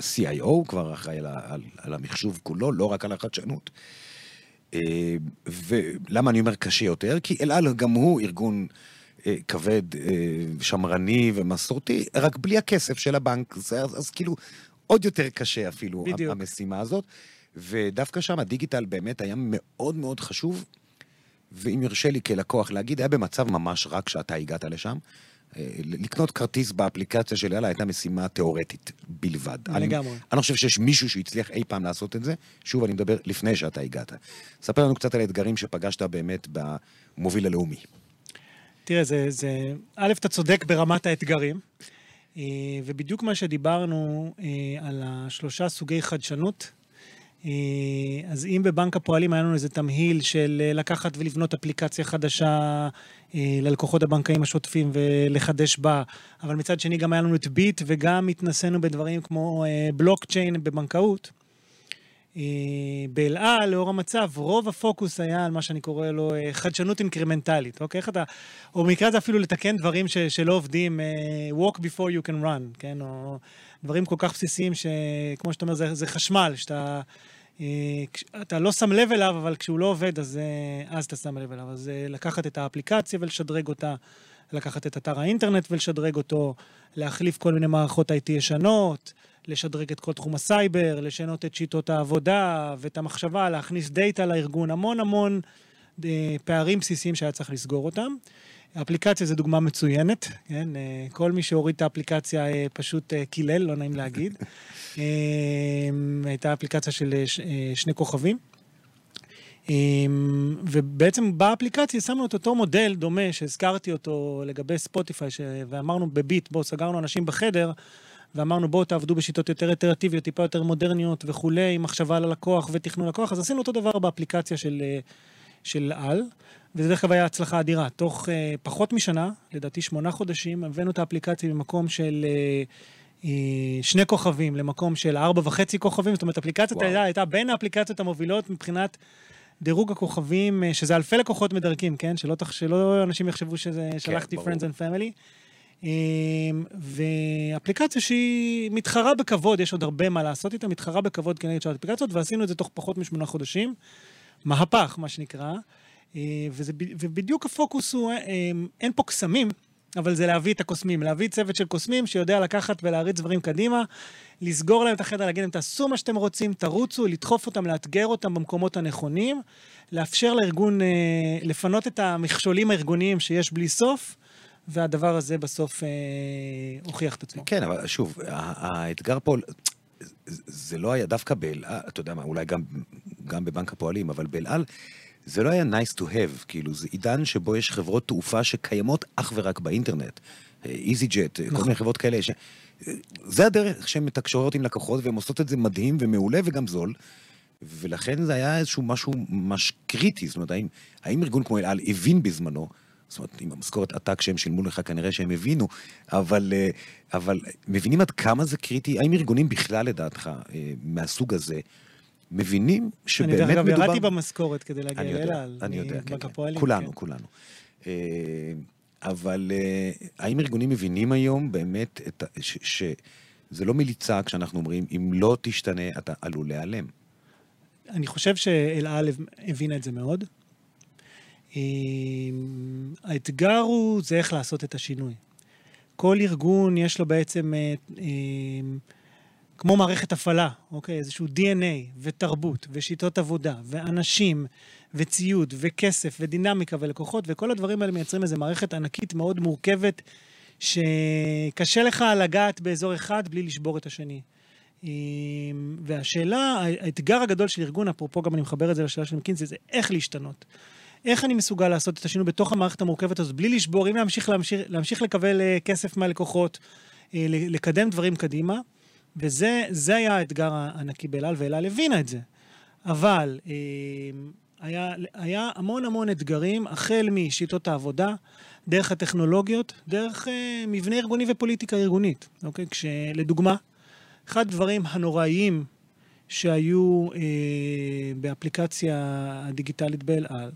CIO, 0.00 0.46
כבר 0.68 0.94
אחראי 0.94 1.18
על, 1.18 1.26
על, 1.26 1.62
על 1.78 1.94
המחשוב 1.94 2.40
כולו, 2.42 2.72
לא 2.72 2.84
רק 2.84 3.04
על 3.04 3.12
החדשנות. 3.12 3.70
ולמה 5.46 6.30
אני 6.30 6.40
אומר 6.40 6.54
קשה 6.54 6.84
יותר? 6.84 7.20
כי 7.22 7.36
אל 7.40 7.52
על 7.52 7.74
גם 7.74 7.90
הוא 7.90 8.20
ארגון 8.20 8.66
אה, 9.26 9.36
כבד, 9.48 9.96
אה, 9.96 10.00
שמרני 10.60 11.32
ומסורתי, 11.34 12.04
רק 12.14 12.36
בלי 12.36 12.58
הכסף 12.58 12.98
של 12.98 13.14
הבנק. 13.14 13.54
זה, 13.56 13.82
אז, 13.82 13.98
אז 13.98 14.10
כאילו, 14.10 14.36
עוד 14.86 15.04
יותר 15.04 15.28
קשה 15.28 15.68
אפילו 15.68 16.04
בדיוק. 16.04 16.32
המשימה 16.32 16.80
הזאת. 16.80 17.04
ודווקא 17.56 18.20
שם 18.20 18.38
הדיגיטל 18.38 18.84
באמת 18.84 19.20
היה 19.20 19.34
מאוד 19.36 19.96
מאוד 19.96 20.20
חשוב, 20.20 20.64
ואם 21.52 21.82
יורשה 21.82 22.10
לי 22.10 22.20
כלקוח 22.22 22.70
להגיד, 22.70 23.00
היה 23.00 23.08
במצב 23.08 23.50
ממש 23.50 23.86
רע 23.86 24.00
כשאתה 24.06 24.34
הגעת 24.34 24.64
לשם. 24.64 24.96
אה, 25.56 25.66
לקנות 25.84 26.30
כרטיס 26.30 26.72
באפליקציה 26.72 27.36
של 27.36 27.54
אלה 27.54 27.68
הייתה 27.68 27.84
משימה 27.84 28.28
תיאורטית 28.28 28.92
בלבד. 29.08 29.58
אני- 29.68 29.86
לגמרי. 29.86 30.10
אני 30.10 30.36
לא 30.36 30.40
חושב 30.40 30.54
שיש 30.54 30.78
מישהו 30.78 31.08
שהצליח 31.10 31.50
אי 31.50 31.62
פעם 31.68 31.84
לעשות 31.84 32.16
את 32.16 32.24
זה. 32.24 32.34
שוב, 32.64 32.84
אני 32.84 32.92
מדבר 32.92 33.16
לפני 33.26 33.56
שאתה 33.56 33.80
הגעת. 33.80 34.12
ספר 34.62 34.84
לנו 34.84 34.94
קצת 34.94 35.14
על 35.14 35.20
האתגרים 35.20 35.56
שפגשת 35.56 36.02
באמת 36.02 36.48
במוביל 37.18 37.46
הלאומי. 37.46 37.76
תראה, 38.84 39.04
זה, 39.04 39.26
זה... 39.28 39.50
א', 39.96 40.12
אתה 40.12 40.28
צודק 40.28 40.64
ברמת 40.64 41.06
האתגרים, 41.06 41.60
אה, 42.36 42.42
ובדיוק 42.84 43.22
מה 43.22 43.34
שדיברנו 43.34 44.34
אה, 44.40 44.44
על 44.88 45.02
השלושה 45.06 45.68
סוגי 45.68 46.02
חדשנות, 46.02 46.70
אז 48.28 48.46
אם 48.46 48.62
בבנק 48.64 48.96
הפועלים 48.96 49.32
היה 49.32 49.42
לנו 49.42 49.54
איזה 49.54 49.68
תמהיל 49.68 50.20
של 50.20 50.62
אה, 50.64 50.72
לקחת 50.72 51.16
ולבנות 51.18 51.54
אפליקציה 51.54 52.04
חדשה 52.04 52.88
אה, 53.34 53.58
ללקוחות 53.62 54.02
הבנקאים 54.02 54.42
השוטפים 54.42 54.90
ולחדש 54.92 55.78
בה, 55.78 56.02
אבל 56.42 56.56
מצד 56.56 56.80
שני 56.80 56.96
גם 56.96 57.12
היה 57.12 57.22
לנו 57.22 57.34
את 57.34 57.46
ביט 57.46 57.82
וגם 57.86 58.28
התנסינו 58.28 58.80
בדברים 58.80 59.20
כמו 59.20 59.64
אה, 59.64 59.90
בלוקצ'יין 59.94 60.64
בבנקאות. 60.64 61.30
אה, 62.36 62.42
באל 63.12 63.36
על, 63.36 63.70
לאור 63.70 63.88
המצב, 63.88 64.30
רוב 64.36 64.68
הפוקוס 64.68 65.20
היה 65.20 65.44
על 65.44 65.50
מה 65.50 65.62
שאני 65.62 65.80
קורא 65.80 66.10
לו 66.10 66.34
אה, 66.34 66.48
חדשנות 66.52 67.00
אינקרמנטלית, 67.00 67.80
אוקיי? 67.80 67.98
איך 67.98 68.08
אתה... 68.08 68.24
או 68.74 68.84
במקרה 68.84 69.08
הזה 69.08 69.18
אפילו 69.18 69.38
לתקן 69.38 69.76
דברים 69.76 70.08
ש, 70.08 70.18
שלא 70.18 70.52
עובדים, 70.52 71.00
אה, 71.00 71.66
walk 71.66 71.78
before 71.78 72.10
you 72.10 72.28
can 72.28 72.44
run, 72.44 72.78
כן? 72.78 73.00
או 73.00 73.38
דברים 73.84 74.04
כל 74.04 74.16
כך 74.18 74.32
בסיסיים 74.32 74.72
שכמו 74.74 75.52
שאתה 75.52 75.64
אומר, 75.64 75.74
זה, 75.74 75.94
זה 75.94 76.06
חשמל, 76.06 76.52
שאתה... 76.56 77.00
אה, 77.60 78.04
אתה 78.42 78.58
לא 78.58 78.72
שם 78.72 78.92
לב 78.92 79.12
אליו, 79.12 79.34
אבל 79.38 79.56
כשהוא 79.56 79.78
לא 79.78 79.86
עובד, 79.86 80.18
אז, 80.18 80.40
אה, 80.42 80.98
אז 80.98 81.04
אתה 81.04 81.16
שם 81.16 81.38
לב 81.38 81.52
אליו. 81.52 81.70
אז 81.70 81.88
אה, 81.88 82.06
לקחת 82.08 82.46
את 82.46 82.58
האפליקציה 82.58 83.18
ולשדרג 83.22 83.68
אותה, 83.68 83.94
לקחת 84.52 84.86
את 84.86 84.96
אתר 84.96 85.20
האינטרנט 85.20 85.66
ולשדרג 85.70 86.16
אותו, 86.16 86.54
להחליף 86.96 87.38
כל 87.38 87.52
מיני 87.52 87.66
מערכות 87.66 88.10
IT 88.10 88.32
ישנות, 88.32 89.12
לשדרג 89.48 89.92
את 89.92 90.00
כל 90.00 90.12
תחום 90.12 90.34
הסייבר, 90.34 91.00
לשנות 91.00 91.44
את 91.44 91.54
שיטות 91.54 91.90
העבודה 91.90 92.74
ואת 92.78 92.98
המחשבה, 92.98 93.50
להכניס 93.50 93.90
data 93.90 94.26
לארגון, 94.26 94.70
המון 94.70 95.00
המון 95.00 95.40
פערים 96.44 96.78
בסיסיים 96.78 97.14
שהיה 97.14 97.32
צריך 97.32 97.50
לסגור 97.50 97.84
אותם. 97.84 98.14
האפליקציה 98.74 99.26
זו 99.26 99.34
דוגמה 99.34 99.60
מצוינת, 99.60 100.28
כן? 100.48 100.76
אה, 100.76 101.06
כל 101.12 101.32
מי 101.32 101.42
שהוריד 101.42 101.74
את 101.74 101.82
האפליקציה 101.82 102.46
אה, 102.46 102.66
פשוט 102.72 103.12
אה, 103.12 103.24
קילל, 103.26 103.62
לא 103.62 103.76
נעים 103.76 103.94
להגיד. 103.94 104.34
הייתה 106.24 106.52
אפליקציה 106.52 106.92
של 106.92 107.24
שני 107.74 107.94
כוכבים. 107.94 108.38
ובעצם 110.70 111.38
באפליקציה 111.38 112.00
שמנו 112.00 112.26
את 112.26 112.34
אותו 112.34 112.54
מודל 112.54 112.94
דומה 112.94 113.32
שהזכרתי 113.32 113.92
אותו 113.92 114.42
לגבי 114.46 114.78
ספוטיפיי, 114.78 115.30
ש... 115.30 115.40
ואמרנו 115.68 116.10
בביט, 116.10 116.48
בואו, 116.52 116.64
סגרנו 116.64 116.98
אנשים 116.98 117.26
בחדר, 117.26 117.72
ואמרנו 118.34 118.68
בואו 118.68 118.84
תעבדו 118.84 119.14
בשיטות 119.14 119.48
יותר 119.48 119.70
איטרטיביות, 119.70 120.24
טיפה 120.24 120.42
יותר 120.42 120.62
מודרניות 120.62 121.24
וכולי, 121.26 121.74
עם 121.74 121.82
מחשבה 121.82 122.16
על 122.16 122.24
הלקוח 122.24 122.70
ותכנון 122.72 123.08
לקוח, 123.08 123.32
אז 123.32 123.38
עשינו 123.38 123.58
אותו 123.58 123.72
דבר 123.72 123.98
באפליקציה 123.98 124.56
של, 124.56 124.82
של 125.64 125.92
על, 125.96 126.22
וזה 126.74 126.88
דרך 126.88 127.04
אגב 127.04 127.12
היה 127.12 127.24
הצלחה 127.24 127.60
אדירה. 127.60 127.88
תוך 127.88 128.28
uh, 128.28 128.30
פחות 128.62 128.92
משנה, 128.92 129.30
לדעתי 129.52 129.82
שמונה 129.82 130.10
חודשים, 130.10 130.64
הבאנו 130.64 130.90
את 130.90 130.98
האפליקציה 130.98 131.52
ממקום 131.52 131.88
של 131.88 132.26
uh, 132.26 133.24
uh, 133.24 133.26
שני 133.82 134.06
כוכבים 134.06 134.56
למקום 134.56 134.96
של 134.96 135.16
ארבע 135.16 135.42
וחצי 135.44 135.78
כוכבים, 135.78 136.14
זאת 136.14 136.22
אומרת, 136.22 136.38
אפליקציית 136.38 136.72
וואו. 136.72 136.84
הייתה, 136.84 137.02
הייתה 137.02 137.24
בין 137.24 137.50
האפליקציות 137.50 138.00
המובילות 138.00 138.50
מבחינת 138.50 138.96
דירוג 139.62 139.92
הכוכבים, 139.92 140.62
uh, 140.62 140.74
שזה 140.74 140.96
אלפי 140.96 141.16
לקוחות 141.16 141.52
מדרגים, 141.52 141.96
כן? 141.96 142.16
שלא, 142.16 142.34
תח... 142.34 142.52
שלא 142.52 143.02
אנשים 143.02 143.28
יחשבו 143.28 143.56
שזה, 143.56 143.90
שלחתי 143.98 144.36
ברור. 144.36 144.48
Friends 144.48 144.60
and 144.60 144.78
Family. 144.78 145.12
Um, 145.82 145.86
ואפליקציה 146.74 148.00
שהיא 148.00 148.70
מתחרה 148.70 149.14
בכבוד, 149.14 149.60
יש 149.60 149.72
עוד 149.72 149.82
הרבה 149.82 150.08
מה 150.08 150.22
לעשות 150.22 150.52
איתה, 150.52 150.68
מתחרה 150.68 151.00
בכבוד 151.00 151.38
כנגד 151.38 151.62
שאר 151.62 151.72
האפליקציות, 151.72 152.12
ועשינו 152.12 152.42
את 152.42 152.48
זה 152.48 152.54
תוך 152.54 152.70
פחות 152.74 152.98
משמונה 152.98 153.26
חודשים. 153.26 153.74
מהפך, 154.44 154.94
מה 154.98 155.08
שנקרא. 155.08 155.52
אה, 156.16 156.20
וזה, 156.50 156.72
ובדיוק 156.78 157.46
הפוקוס 157.46 157.92
הוא, 157.92 158.12
אה, 158.12 158.50
אין 158.80 158.92
פה 158.92 159.02
קסמים, 159.02 159.48
אבל 159.96 160.14
זה 160.14 160.26
להביא 160.26 160.54
את 160.54 160.60
הקוסמים, 160.60 161.02
להביא 161.02 161.28
צוות 161.28 161.56
של 161.56 161.64
קוסמים 161.64 162.06
שיודע 162.06 162.40
לקחת 162.40 162.80
ולהריץ 162.82 163.16
דברים 163.16 163.40
קדימה, 163.40 163.82
לסגור 164.40 164.84
להם 164.84 164.94
את 164.94 165.00
החדר, 165.00 165.26
להגיד 165.26 165.42
להם, 165.42 165.50
תעשו 165.50 165.88
מה 165.88 165.96
שאתם 165.96 166.16
רוצים, 166.16 166.52
תרוצו, 166.52 167.06
לדחוף 167.06 167.46
אותם, 167.46 167.66
לאתגר 167.66 168.06
אותם 168.06 168.34
במקומות 168.34 168.76
הנכונים, 168.76 169.42
לאפשר 169.92 170.34
לארגון, 170.34 170.80
אה, 170.80 170.86
לפנות 171.42 171.86
את 171.86 171.98
המכשולים 171.98 172.70
הארגוניים 172.70 173.20
שיש 173.20 173.52
בלי 173.52 173.68
סוף, 173.68 174.16
והדבר 174.68 175.16
הזה 175.16 175.38
בסוף 175.38 175.82
אה, 175.82 175.88
הוכיח 176.84 177.14
את 177.14 177.22
עצמו. 177.22 177.42
כן, 177.46 177.62
אבל 177.62 177.86
שוב, 177.86 178.18
האתגר 178.26 179.18
פה, 179.24 179.36
זה 180.46 180.78
לא 180.78 180.92
היה 180.92 181.06
דווקא 181.06 181.34
באל 181.34 181.64
על, 181.64 181.80
אתה 181.88 182.00
יודע 182.00 182.14
מה, 182.14 182.22
אולי 182.22 182.44
גם, 182.44 182.62
גם 183.30 183.44
בבנק 183.44 183.72
הפועלים, 183.72 184.10
אבל 184.10 184.26
באל 184.26 184.46
על, 184.46 184.64
זה 185.26 185.42
לא 185.42 185.50
היה 185.50 185.64
nice 185.64 185.94
to 186.00 186.02
have, 186.02 186.44
כאילו, 186.48 186.74
זה 186.74 186.88
עידן 186.90 187.24
שבו 187.24 187.56
יש 187.56 187.70
חברות 187.70 188.08
תעופה 188.08 188.44
שקיימות 188.44 189.04
אך 189.16 189.32
ורק 189.34 189.58
באינטרנט. 189.58 190.20
איזי 190.64 191.06
ג'ט, 191.06 191.40
כל 191.40 191.46
נכון. 191.46 191.62
מיני 191.62 191.74
חברות 191.74 191.96
כאלה. 191.96 192.22
ש... 192.22 192.30
זה 193.24 193.46
הדרך 193.46 193.88
שהן 193.88 194.04
מתקשרות 194.04 194.54
עם 194.54 194.62
לקוחות, 194.62 195.04
והן 195.04 195.14
עושות 195.14 195.40
את 195.40 195.48
זה 195.48 195.56
מדהים 195.56 195.96
ומעולה 196.00 196.40
וגם 196.44 196.66
זול. 196.66 196.92
ולכן 197.62 198.24
זה 198.24 198.34
היה 198.34 198.58
איזשהו 198.58 198.82
משהו 198.82 199.12
ממש 199.28 199.72
קריטי. 199.86 200.26
זאת 200.26 200.36
אומרת, 200.36 200.50
האם, 200.50 200.66
האם 201.04 201.22
ארגון 201.22 201.42
כמו 201.42 201.58
אל 201.58 201.64
על 201.64 201.80
הבין 201.86 202.22
בזמנו, 202.22 202.68
זאת 203.08 203.18
אומרת, 203.18 203.40
עם 203.40 203.52
המשכורת 203.52 203.92
עתק 203.92 204.20
שהם 204.20 204.38
שילמו 204.38 204.62
לך, 204.62 204.80
כנראה 204.84 205.12
שהם 205.12 205.30
הבינו, 205.30 205.68
אבל, 206.12 206.52
אה, 206.52 206.68
אבל 207.14 207.40
מבינים 207.68 208.00
עד 208.00 208.10
כמה 208.10 208.44
זה 208.44 208.56
קריטי? 208.56 208.98
האם 208.98 209.12
ארגונים 209.12 209.48
בכלל, 209.48 209.86
לדעתך, 209.86 210.30
אה, 210.54 210.72
מהסוג 210.82 211.34
הזה, 211.34 211.60
מבינים 212.30 212.82
אני 212.82 212.90
שבאמת 213.06 213.36
דרך 213.38 213.50
אגב 213.50 213.66
מדובר... 213.66 213.84
ירדתי 213.84 214.00
במשכורת 214.00 214.62
כדי 214.62 214.82
להגיע 214.82 215.02
אני 215.02 215.12
לאל 215.12 215.32
על. 215.32 215.58
אני 215.62 215.76
יודע, 215.76 216.00
כן, 216.02 216.18
כן. 216.18 216.28
כולנו, 216.54 216.86
כן. 216.86 216.92
כולנו. 216.94 217.26
אה, 217.86 217.92
אבל 219.02 219.52
אה, 219.54 219.90
האם 220.18 220.40
ארגונים 220.40 220.68
מבינים 220.68 221.12
היום 221.12 221.52
באמת 221.52 222.00
שזה 222.40 223.64
לא 223.64 223.74
מליצה 223.74 224.22
כשאנחנו 224.22 224.58
אומרים, 224.58 224.86
אם 224.96 225.10
לא 225.14 225.36
תשתנה, 225.40 225.88
אתה 225.98 226.12
עלול 226.22 226.48
להיעלם. 226.48 226.86
אני 227.90 228.06
חושב 228.06 228.36
שאל 228.36 228.86
על 228.86 229.08
הבינה 229.38 229.76
את 229.76 229.82
זה 229.82 229.92
מאוד. 229.92 230.24
אה, 231.56 231.60
האתגר 233.04 233.58
הוא, 233.58 234.02
זה 234.02 234.16
איך 234.16 234.32
לעשות 234.32 234.64
את 234.64 234.74
השינוי. 234.74 235.14
כל 235.96 236.18
ארגון 236.20 236.76
יש 236.76 236.98
לו 236.98 237.06
בעצם, 237.06 237.54
אה, 237.54 237.74
אה, 237.98 238.04
כמו 239.60 239.76
מערכת 239.76 240.12
הפעלה, 240.12 240.48
אוקיי? 240.72 240.98
איזשהו 240.98 241.26
DNA 241.26 241.90
ותרבות 241.98 242.66
ושיטות 242.70 243.18
עבודה 243.18 243.54
ואנשים 243.64 244.46
וציוד 244.94 245.54
וכסף 245.56 246.16
ודינמיקה 246.20 246.76
ולקוחות, 246.80 247.24
וכל 247.26 247.50
הדברים 247.50 247.82
האלה 247.82 247.92
מייצרים 247.92 248.22
איזו 248.22 248.36
מערכת 248.36 248.74
ענקית 248.74 249.14
מאוד 249.14 249.40
מורכבת, 249.40 250.02
שקשה 250.60 251.82
לך 251.82 252.04
לגעת 252.16 252.60
באזור 252.60 252.94
אחד 252.94 253.28
בלי 253.28 253.42
לשבור 253.42 253.78
את 253.78 253.86
השני. 253.86 254.20
אה, 254.84 254.90
והשאלה, 255.82 256.62
האתגר 256.80 257.22
הגדול 257.22 257.48
של 257.48 257.62
ארגון, 257.62 257.88
אפרופו 257.88 258.22
גם 258.22 258.34
אני 258.34 258.42
מחבר 258.42 258.70
את 258.70 258.76
זה 258.76 258.84
לשאלה 258.84 259.06
של 259.06 259.16
מקינזי, 259.16 259.46
זה 259.46 259.56
איך 259.72 259.90
להשתנות. 259.90 260.44
איך 261.04 261.24
אני 261.24 261.34
מסוגל 261.34 261.68
לעשות 261.68 261.98
את 261.98 262.04
השינוי 262.04 262.24
בתוך 262.24 262.52
המערכת 262.52 262.80
המורכבת 262.80 263.18
הזאת, 263.18 263.34
בלי 263.34 263.48
לשבור, 263.48 263.88
אם 263.88 263.96
להמשיך, 263.96 264.28
להמשיך, 264.28 264.60
להמשיך 264.68 265.02
לקבל 265.02 265.40
אה, 265.40 265.58
כסף 265.64 265.96
מהלקוחות, 265.96 266.58
אה, 267.14 267.26
לקדם 267.28 267.90
דברים 267.90 268.16
קדימה, 268.16 268.60
וזה 269.16 269.64
זה 269.70 269.96
היה 269.96 270.16
האתגר 270.16 270.52
הענקי 270.52 271.08
באלעל, 271.08 271.34
ואלעל 271.38 271.66
הבינה 271.66 272.00
את 272.00 272.08
זה. 272.08 272.18
אבל 272.84 273.40
אה, 273.46 273.52
היה, 274.60 274.94
היה 275.14 275.50
המון 275.54 275.84
המון 275.84 276.10
אתגרים, 276.10 276.66
החל 276.66 277.08
משיטות 277.10 277.68
העבודה, 277.68 278.14
דרך 278.68 278.92
הטכנולוגיות, 278.92 279.72
דרך 279.88 280.28
אה, 280.28 280.64
מבנה 280.68 280.96
ארגוני 280.96 281.24
ופוליטיקה 281.28 281.76
ארגונית, 281.76 282.28
אוקיי? 282.44 282.66
כשלדוגמה, 282.66 283.56
אחד 284.28 284.40
הדברים 284.40 284.82
הנוראיים 284.86 285.64
שהיו 286.28 287.08
אה, 287.14 287.20
באפליקציה 288.20 288.96
הדיגיטלית 289.48 290.04
באל 290.04 290.26
על, 290.28 290.50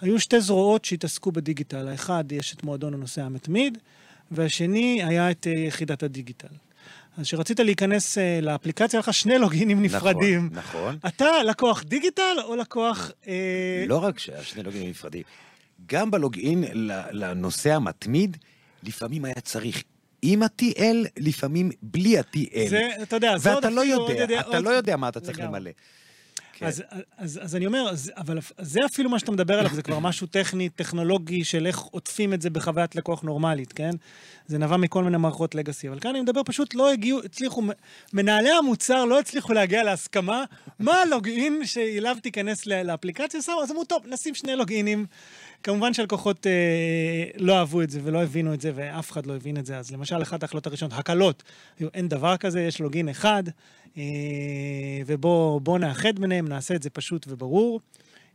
היו 0.00 0.20
שתי 0.20 0.40
זרועות 0.40 0.84
שהתעסקו 0.84 1.32
בדיגיטל. 1.32 1.88
האחד, 1.88 2.32
יש 2.32 2.54
את 2.54 2.64
מועדון 2.64 2.94
הנוסע 2.94 3.24
המתמיד, 3.24 3.78
והשני 4.30 5.02
היה 5.04 5.30
את 5.30 5.46
אה, 5.46 5.52
יחידת 5.52 6.02
הדיגיטל. 6.02 6.54
אז 7.18 7.24
כשרצית 7.26 7.60
להיכנס 7.60 8.18
אה, 8.18 8.38
לאפליקציה, 8.42 8.98
היה 8.98 9.08
לך 9.08 9.14
שני 9.14 9.38
לוגינים 9.38 9.82
נפרדים. 9.82 10.48
נכון, 10.52 10.58
נכון. 10.80 10.98
אתה 11.06 11.42
לקוח 11.48 11.82
דיגיטל 11.82 12.36
או 12.44 12.56
לקוח... 12.56 13.10
אה, 13.28 13.84
לא 13.88 13.96
רק 14.04 14.18
שהיה 14.18 14.42
שני 14.42 14.62
לוגינים 14.62 14.90
נפרדים, 14.90 15.22
גם 15.86 16.10
בלוגין 16.10 16.64
לנוסע 17.12 17.74
המתמיד, 17.74 18.36
לפעמים 18.82 19.24
היה 19.24 19.34
צריך 19.34 19.82
עם 20.22 20.42
ה-TL, 20.42 21.06
לפעמים 21.18 21.70
בלי 21.82 22.18
ה-TL. 22.18 22.68
זה, 22.68 22.80
אתה 23.02 23.16
יודע, 23.16 23.38
זה 23.38 23.52
עוד 23.54 23.64
ואתה 23.64 23.74
לא 23.74 23.80
עוד 23.96 24.10
יודע, 24.10 24.22
יודע- 24.22 24.40
אתה 24.40 24.56
עוד- 24.56 24.64
לא 24.64 24.70
יודע 24.70 24.96
מה 24.96 25.08
אתה 25.08 25.20
צריך. 25.20 25.40
למלא. 25.40 25.70
כן. 26.58 26.66
אז, 26.66 26.82
אז, 27.16 27.40
אז 27.42 27.56
אני 27.56 27.66
אומר, 27.66 27.88
אז, 27.90 28.12
אבל 28.16 28.38
זה 28.58 28.80
אפילו 28.86 29.10
מה 29.10 29.18
שאתה 29.18 29.32
מדבר 29.32 29.58
עליו, 29.58 29.74
זה 29.74 29.82
כבר 29.82 29.98
משהו 29.98 30.26
טכני, 30.26 30.68
טכנולוגי, 30.68 31.44
של 31.44 31.66
איך 31.66 31.78
עוטפים 31.78 32.34
את 32.34 32.42
זה 32.42 32.50
בחוויית 32.50 32.96
לקוח 32.96 33.22
נורמלית, 33.22 33.72
כן? 33.72 33.90
זה 34.46 34.58
נבע 34.58 34.76
מכל 34.76 35.04
מיני 35.04 35.16
מערכות 35.16 35.54
לגאסי. 35.54 35.88
אבל 35.88 36.00
כאן 36.00 36.10
אני 36.10 36.20
מדבר, 36.20 36.40
פשוט 36.44 36.74
לא 36.74 36.92
הגיעו, 36.92 37.20
הצליחו, 37.24 37.62
מנהלי 38.12 38.50
המוצר 38.50 39.04
לא 39.04 39.18
הצליחו 39.18 39.52
להגיע 39.52 39.82
להסכמה 39.82 40.44
מה 40.78 40.94
הלוגין 40.94 41.64
שאליו 41.64 42.16
תיכנס 42.22 42.66
לאפליקציה, 42.66 43.42
שמו, 43.42 43.62
אז 43.62 43.70
אמרו, 43.70 43.84
טוב, 43.84 44.02
נשים 44.06 44.34
שני 44.34 44.56
לוגינים. 44.56 45.06
כמובן 45.62 45.94
שהלקוחות 45.94 46.46
אה, 46.46 46.52
לא 47.36 47.58
אהבו 47.58 47.82
את 47.82 47.90
זה 47.90 48.00
ולא 48.04 48.22
הבינו 48.22 48.54
את 48.54 48.60
זה, 48.60 48.72
ואף 48.74 49.10
אחד 49.10 49.26
לא 49.26 49.36
הבין 49.36 49.56
את 49.56 49.66
זה. 49.66 49.78
אז 49.78 49.90
למשל, 49.90 50.22
אחת 50.22 50.42
ההחלטות 50.42 50.66
הראשונות, 50.66 50.98
הקלות, 50.98 51.42
אין 51.94 52.08
דבר 52.08 52.36
כזה, 52.36 52.60
יש 52.60 52.80
לוגין 52.80 53.08
אחד, 53.08 53.42
ובואו 55.06 55.78
נאחד 55.78 56.18
ביניהם, 56.18 56.48
נעשה 56.48 56.74
את 56.74 56.82
זה 56.82 56.90
פשוט 56.90 57.26
וברור. 57.28 57.80